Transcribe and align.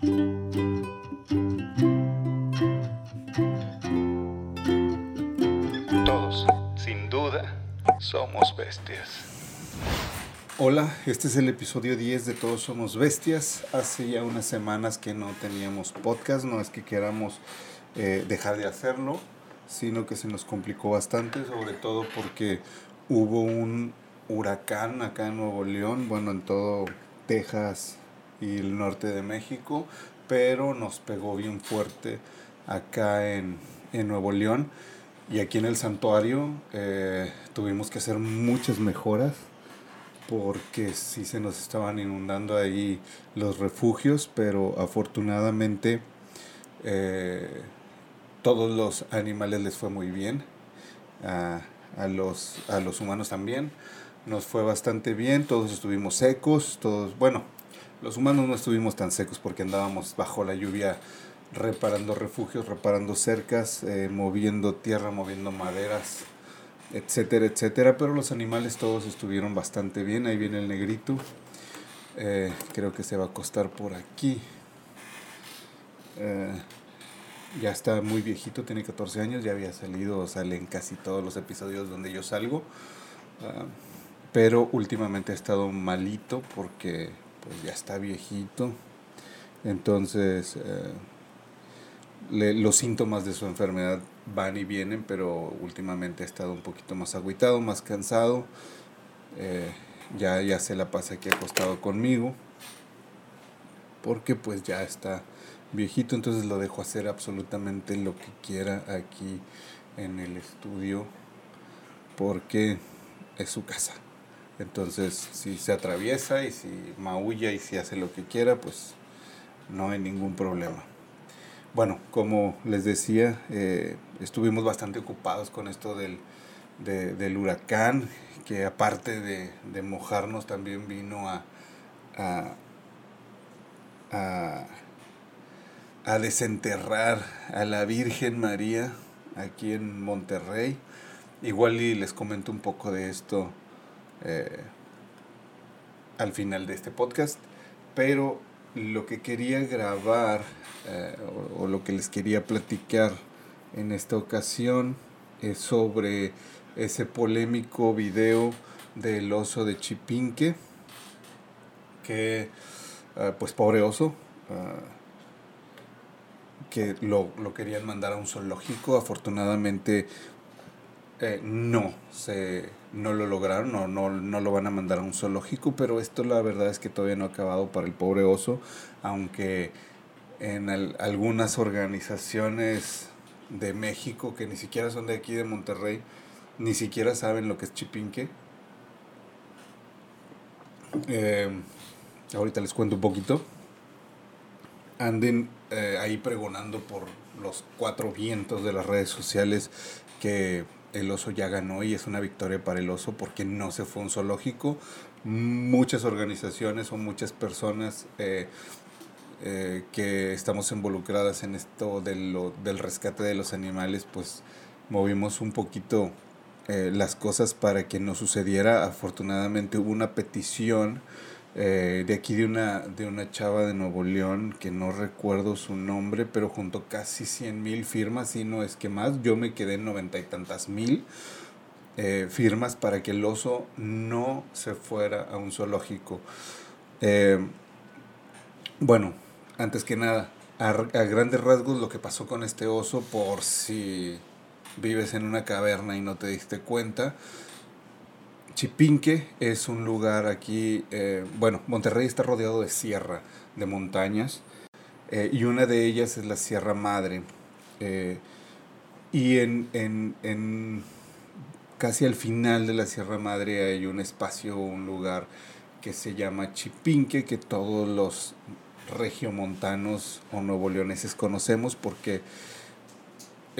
Todos, 0.00 0.36
sin 6.76 7.10
duda, 7.10 7.60
somos 7.98 8.54
bestias. 8.56 9.08
Hola, 10.56 10.88
este 11.04 11.26
es 11.26 11.34
el 11.36 11.48
episodio 11.48 11.96
10 11.96 12.26
de 12.26 12.34
Todos 12.34 12.60
Somos 12.60 12.96
Bestias. 12.96 13.64
Hace 13.72 14.08
ya 14.08 14.22
unas 14.22 14.46
semanas 14.46 14.98
que 14.98 15.14
no 15.14 15.32
teníamos 15.40 15.90
podcast, 15.90 16.44
no 16.44 16.60
es 16.60 16.70
que 16.70 16.84
queramos 16.84 17.40
eh, 17.96 18.24
dejar 18.28 18.56
de 18.56 18.66
hacerlo, 18.66 19.18
sino 19.66 20.06
que 20.06 20.14
se 20.14 20.28
nos 20.28 20.44
complicó 20.44 20.90
bastante, 20.90 21.44
sobre 21.44 21.72
todo 21.72 22.06
porque 22.14 22.60
hubo 23.08 23.40
un 23.40 23.92
huracán 24.28 25.02
acá 25.02 25.26
en 25.26 25.38
Nuevo 25.38 25.64
León, 25.64 26.08
bueno, 26.08 26.30
en 26.30 26.42
todo 26.42 26.84
Texas 27.26 27.98
y 28.40 28.58
el 28.58 28.76
norte 28.76 29.08
de 29.08 29.22
México, 29.22 29.86
pero 30.26 30.74
nos 30.74 30.98
pegó 31.00 31.36
bien 31.36 31.60
fuerte 31.60 32.18
acá 32.66 33.34
en, 33.34 33.56
en 33.92 34.08
Nuevo 34.08 34.32
León. 34.32 34.70
Y 35.30 35.40
aquí 35.40 35.58
en 35.58 35.66
el 35.66 35.76
santuario 35.76 36.50
eh, 36.72 37.30
tuvimos 37.52 37.90
que 37.90 37.98
hacer 37.98 38.18
muchas 38.18 38.78
mejoras 38.78 39.34
porque 40.28 40.92
sí 40.92 41.24
se 41.24 41.40
nos 41.40 41.60
estaban 41.60 41.98
inundando 41.98 42.56
ahí 42.56 43.00
los 43.34 43.58
refugios, 43.58 44.30
pero 44.34 44.78
afortunadamente 44.78 46.00
eh, 46.84 47.62
todos 48.42 48.70
los 48.70 49.06
animales 49.10 49.60
les 49.62 49.76
fue 49.76 49.88
muy 49.88 50.10
bien, 50.10 50.44
a, 51.24 51.62
a, 51.96 52.08
los, 52.08 52.56
a 52.68 52.80
los 52.80 53.00
humanos 53.00 53.30
también, 53.30 53.70
nos 54.26 54.44
fue 54.44 54.62
bastante 54.62 55.14
bien, 55.14 55.46
todos 55.46 55.72
estuvimos 55.72 56.14
secos, 56.14 56.78
todos, 56.80 57.18
bueno, 57.18 57.42
los 58.02 58.16
humanos 58.16 58.46
no 58.46 58.54
estuvimos 58.54 58.96
tan 58.96 59.10
secos 59.10 59.38
porque 59.38 59.62
andábamos 59.62 60.14
bajo 60.16 60.44
la 60.44 60.54
lluvia 60.54 60.98
reparando 61.52 62.14
refugios, 62.14 62.66
reparando 62.66 63.14
cercas, 63.14 63.82
eh, 63.82 64.08
moviendo 64.10 64.74
tierra, 64.74 65.10
moviendo 65.10 65.50
maderas, 65.50 66.20
etcétera, 66.92 67.46
etcétera. 67.46 67.96
Pero 67.96 68.14
los 68.14 68.32
animales 68.32 68.76
todos 68.76 69.06
estuvieron 69.06 69.54
bastante 69.54 70.04
bien. 70.04 70.26
Ahí 70.26 70.36
viene 70.36 70.58
el 70.58 70.68
negrito. 70.68 71.16
Eh, 72.16 72.52
creo 72.72 72.92
que 72.92 73.02
se 73.02 73.16
va 73.16 73.24
a 73.24 73.28
acostar 73.28 73.70
por 73.70 73.94
aquí. 73.94 74.40
Eh, 76.18 76.52
ya 77.62 77.70
está 77.70 78.02
muy 78.02 78.20
viejito, 78.20 78.64
tiene 78.64 78.84
14 78.84 79.20
años, 79.20 79.42
ya 79.42 79.52
había 79.52 79.72
salido, 79.72 80.26
sale 80.26 80.56
en 80.56 80.66
casi 80.66 80.96
todos 80.96 81.24
los 81.24 81.36
episodios 81.36 81.88
donde 81.88 82.12
yo 82.12 82.22
salgo. 82.22 82.62
Ah, 83.42 83.64
pero 84.32 84.68
últimamente 84.72 85.32
ha 85.32 85.34
estado 85.34 85.70
malito 85.70 86.42
porque 86.54 87.10
pues 87.48 87.62
ya 87.62 87.72
está 87.72 87.98
viejito. 87.98 88.72
Entonces 89.64 90.56
le, 92.30 92.54
los 92.54 92.76
síntomas 92.76 93.24
de 93.24 93.32
su 93.32 93.46
enfermedad 93.46 94.00
van 94.34 94.56
y 94.56 94.64
vienen, 94.64 95.04
pero 95.06 95.54
últimamente 95.60 96.22
ha 96.22 96.26
estado 96.26 96.52
un 96.52 96.60
poquito 96.60 96.94
más 96.94 97.14
agüitado, 97.14 97.60
más 97.60 97.82
cansado. 97.82 98.44
Eh, 99.36 99.72
ya, 100.18 100.40
ya 100.42 100.58
se 100.58 100.74
la 100.74 100.90
pasa 100.90 101.14
aquí 101.14 101.28
acostado 101.30 101.80
conmigo. 101.80 102.34
Porque 104.02 104.34
pues 104.34 104.62
ya 104.62 104.82
está 104.82 105.22
viejito, 105.72 106.14
entonces 106.14 106.44
lo 106.44 106.58
dejo 106.58 106.82
hacer 106.82 107.08
absolutamente 107.08 107.96
lo 107.96 108.14
que 108.14 108.28
quiera 108.46 108.84
aquí 108.88 109.40
en 109.96 110.20
el 110.20 110.36
estudio. 110.36 111.06
Porque 112.16 112.78
es 113.38 113.48
su 113.48 113.64
casa. 113.64 113.94
Entonces, 114.58 115.28
si 115.32 115.56
se 115.56 115.72
atraviesa 115.72 116.44
y 116.44 116.50
si 116.50 116.68
maulla 116.98 117.52
y 117.52 117.58
si 117.58 117.76
hace 117.76 117.96
lo 117.96 118.12
que 118.12 118.24
quiera, 118.24 118.56
pues 118.56 118.94
no 119.68 119.90
hay 119.90 119.98
ningún 119.98 120.34
problema. 120.34 120.82
Bueno, 121.74 121.98
como 122.10 122.56
les 122.64 122.84
decía, 122.84 123.40
eh, 123.50 123.96
estuvimos 124.20 124.64
bastante 124.64 124.98
ocupados 124.98 125.50
con 125.50 125.68
esto 125.68 125.94
del, 125.94 126.18
del 126.78 127.36
huracán, 127.36 128.08
que 128.46 128.64
aparte 128.64 129.20
de, 129.20 129.52
de, 129.72 129.82
mojarnos 129.82 130.46
también 130.46 130.88
vino 130.88 131.28
a, 131.28 131.44
a, 132.16 132.54
a, 134.10 134.66
a, 136.04 136.18
desenterrar 136.18 137.22
a 137.52 137.64
la 137.64 137.84
Virgen 137.84 138.40
María 138.40 138.92
aquí 139.36 139.72
en 139.72 140.02
Monterrey. 140.02 140.78
Igual 141.42 141.80
y 141.80 141.94
les 141.94 142.12
comento 142.12 142.50
un 142.50 142.58
poco 142.58 142.90
de 142.90 143.10
esto 143.10 143.52
eh, 144.24 144.60
al 146.18 146.32
final 146.32 146.66
de 146.66 146.74
este 146.74 146.90
podcast, 146.90 147.38
pero 147.94 148.40
lo 148.74 149.06
que 149.06 149.20
quería 149.20 149.60
grabar 149.60 150.42
eh, 150.88 151.16
o, 151.56 151.66
lo 151.66 151.84
que 151.84 151.92
les 151.92 152.08
quería 152.08 152.44
platicar 152.44 153.12
en 153.76 153.92
esta 153.92 154.16
ocasión 154.16 154.96
es 155.42 155.58
sobre 155.58 156.32
ese 156.76 157.06
polémico 157.06 157.94
video 157.94 158.52
del 158.96 159.32
oso 159.32 159.64
de 159.64 159.76
Chipinque 159.76 160.56
que 162.02 162.48
eh, 163.16 163.32
pues 163.38 163.52
pobre 163.52 163.82
oso 163.82 164.14
que 166.70 166.96
lo, 167.02 167.30
lo, 167.38 167.52
querían 167.52 167.84
mandar 167.84 168.14
a 168.14 168.16
un 168.16 168.26
zoológico. 168.26 168.96
Afortunadamente 168.96 170.06
no 171.42 171.92
se 172.10 172.70
no 172.92 173.12
lo 173.12 173.26
lograron, 173.26 173.72
no, 173.72 173.86
no, 173.86 174.10
no 174.10 174.40
lo 174.40 174.52
van 174.52 174.66
a 174.66 174.70
mandar 174.70 174.98
a 174.98 175.02
un 175.02 175.12
zoológico, 175.12 175.76
pero 175.76 176.00
esto 176.00 176.24
la 176.24 176.40
verdad 176.42 176.68
es 176.68 176.78
que 176.78 176.88
todavía 176.88 177.16
no 177.16 177.24
ha 177.24 177.28
acabado 177.28 177.70
para 177.70 177.86
el 177.86 177.92
pobre 177.92 178.24
oso, 178.24 178.60
aunque 179.02 179.72
en 180.40 180.70
algunas 180.70 181.58
organizaciones 181.58 183.08
de 183.50 183.74
México 183.74 184.34
que 184.34 184.46
ni 184.46 184.56
siquiera 184.56 184.90
son 184.90 185.06
de 185.06 185.14
aquí 185.14 185.34
de 185.34 185.44
Monterrey, 185.44 186.00
ni 186.58 186.74
siquiera 186.74 187.14
saben 187.14 187.48
lo 187.48 187.58
que 187.58 187.66
es 187.66 187.74
chipinque. 187.74 188.28
Eh, 191.08 191.50
ahorita 192.34 192.60
les 192.60 192.74
cuento 192.74 192.96
un 192.96 193.00
poquito. 193.00 193.42
Anden 194.98 195.48
eh, 195.70 195.98
ahí 196.00 196.16
pregonando 196.16 196.80
por 196.80 197.04
los 197.40 197.64
cuatro 197.76 198.12
vientos 198.12 198.64
de 198.64 198.72
las 198.72 198.86
redes 198.86 199.08
sociales 199.08 199.70
que 200.20 200.64
el 200.92 201.10
oso 201.10 201.30
ya 201.30 201.48
ganó 201.48 201.82
y 201.82 201.94
es 201.94 202.06
una 202.06 202.20
victoria 202.20 202.62
para 202.62 202.80
el 202.80 202.90
oso 202.90 203.12
porque 203.12 203.44
no 203.44 203.70
se 203.70 203.84
fue 203.84 204.02
un 204.02 204.10
zoológico. 204.10 204.76
Muchas 205.24 206.04
organizaciones 206.04 206.92
o 206.92 206.96
muchas 206.96 207.32
personas 207.32 208.06
eh, 208.18 208.48
eh, 209.44 209.84
que 209.92 210.32
estamos 210.32 210.72
involucradas 210.72 211.42
en 211.42 211.54
esto 211.54 212.00
de 212.00 212.14
del 212.64 212.78
rescate 212.78 213.22
de 213.22 213.34
los 213.34 213.52
animales, 213.52 214.06
pues 214.10 214.42
movimos 214.88 215.40
un 215.40 215.52
poquito 215.52 216.10
eh, 216.68 216.90
las 216.92 217.16
cosas 217.16 217.54
para 217.54 217.88
que 217.88 218.00
no 218.00 218.14
sucediera. 218.14 218.84
Afortunadamente 218.84 219.78
hubo 219.78 219.90
una 219.90 220.14
petición 220.14 221.00
eh, 221.60 222.04
de 222.06 222.14
aquí 222.14 222.36
de 222.36 222.44
una, 222.44 222.78
de 222.78 223.04
una 223.04 223.32
chava 223.32 223.66
de 223.66 223.74
Nuevo 223.74 224.04
León, 224.04 224.54
que 224.60 224.70
no 224.70 224.92
recuerdo 224.92 225.56
su 225.56 225.74
nombre, 225.74 226.24
pero 226.24 226.48
junto 226.48 226.84
casi 226.88 227.26
100 227.26 227.60
mil 227.64 227.84
firmas, 227.84 228.36
y 228.36 228.44
no 228.44 228.62
es 228.62 228.76
que 228.76 228.88
más, 228.88 229.22
yo 229.24 229.34
me 229.34 229.54
quedé 229.54 229.74
en 229.74 229.84
noventa 229.84 230.20
y 230.20 230.22
tantas 230.22 230.68
mil 230.68 231.04
eh, 231.96 232.28
firmas 232.30 232.76
para 232.76 233.02
que 233.02 233.10
el 233.10 233.24
oso 233.24 233.66
no 233.76 234.44
se 234.52 234.76
fuera 234.76 235.22
a 235.22 235.36
un 235.36 235.50
zoológico. 235.50 236.20
Eh, 237.00 237.44
bueno, 238.78 239.14
antes 239.56 239.82
que 239.82 239.96
nada, 239.96 240.30
a 240.60 240.72
grandes 240.72 241.40
rasgos 241.40 241.80
lo 241.80 241.88
que 241.88 241.98
pasó 241.98 242.28
con 242.28 242.44
este 242.44 242.68
oso, 242.68 243.00
por 243.00 243.42
si 243.42 244.20
vives 244.76 245.12
en 245.12 245.24
una 245.24 245.44
caverna 245.44 245.96
y 245.96 246.02
no 246.02 246.14
te 246.14 246.28
diste 246.28 246.60
cuenta, 246.60 247.16
Chipinque 248.58 249.28
es 249.38 249.68
un 249.68 249.84
lugar 249.84 250.26
aquí, 250.26 250.84
eh, 250.90 251.24
bueno, 251.38 251.62
Monterrey 251.68 252.08
está 252.08 252.24
rodeado 252.24 252.60
de 252.60 252.68
sierra, 252.68 253.22
de 253.54 253.66
montañas, 253.66 254.42
eh, 255.12 255.30
y 255.32 255.44
una 255.44 255.64
de 255.64 255.86
ellas 255.86 256.18
es 256.18 256.24
la 256.24 256.34
Sierra 256.34 256.74
Madre. 256.74 257.22
Eh, 257.78 258.18
y 259.12 259.38
en, 259.38 259.68
en, 259.74 260.16
en, 260.24 260.82
casi 261.78 262.04
al 262.04 262.16
final 262.16 262.66
de 262.66 262.74
la 262.74 262.86
Sierra 262.86 263.16
Madre 263.16 263.74
hay 263.74 263.86
un 263.86 264.00
espacio, 264.00 264.56
un 264.56 264.86
lugar 264.86 265.28
que 265.80 265.92
se 265.92 266.16
llama 266.16 266.52
Chipinque, 266.52 267.24
que 267.24 267.38
todos 267.38 267.86
los 267.86 268.34
regiomontanos 268.92 270.20
o 270.32 270.40
nuevo 270.42 270.68
leoneses 270.68 271.14
conocemos 271.14 271.76
porque 271.76 272.22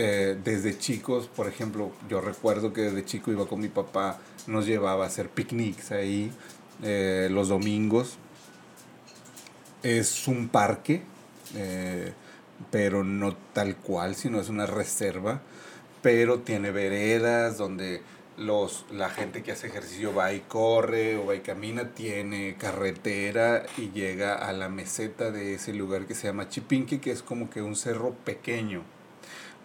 eh, 0.01 0.39
desde 0.45 0.79
chicos, 0.79 1.27
por 1.27 1.49
ejemplo, 1.49 1.91
yo 2.09 2.21
recuerdo 2.21 2.73
que 2.73 2.83
desde 2.83 3.05
chico 3.05 3.33
iba 3.33 3.49
con 3.49 3.59
mi 3.59 3.67
papá, 3.67 4.21
nos 4.47 4.65
llevaba 4.65 5.03
a 5.03 5.09
hacer 5.09 5.29
picnics 5.29 5.91
ahí 5.91 6.31
eh, 6.85 7.27
los 7.33 7.49
domingos. 7.49 8.17
Es 9.83 10.29
un 10.29 10.51
parque, 10.51 11.03
eh, 11.57 12.13
pero 12.71 13.03
no 13.03 13.35
tal 13.53 13.75
cual, 13.75 14.15
sino 14.15 14.41
es 14.41 14.49
una 14.49 14.67
reserva, 14.67 15.41
pero 16.01 16.39
tiene 16.43 16.71
veredas 16.71 17.59
donde 17.59 18.01
los, 18.37 18.87
la 18.93 19.11
gente 19.11 19.43
que 19.43 19.51
hace 19.51 19.67
ejercicio 19.67 20.15
va 20.15 20.33
y 20.33 20.39
corre 20.47 21.17
o 21.17 21.27
va 21.27 21.35
y 21.35 21.41
camina, 21.41 21.93
tiene 21.95 22.55
carretera 22.57 23.67
y 23.77 23.91
llega 23.91 24.37
a 24.37 24.53
la 24.53 24.69
meseta 24.69 25.33
de 25.33 25.55
ese 25.55 25.73
lugar 25.75 26.07
que 26.07 26.15
se 26.15 26.29
llama 26.29 26.49
Chipinque, 26.49 27.01
que 27.01 27.11
es 27.11 27.25
como 27.25 27.51
que 27.51 27.63
un 27.63 27.75
cerro 27.75 28.15
pequeño 28.25 28.85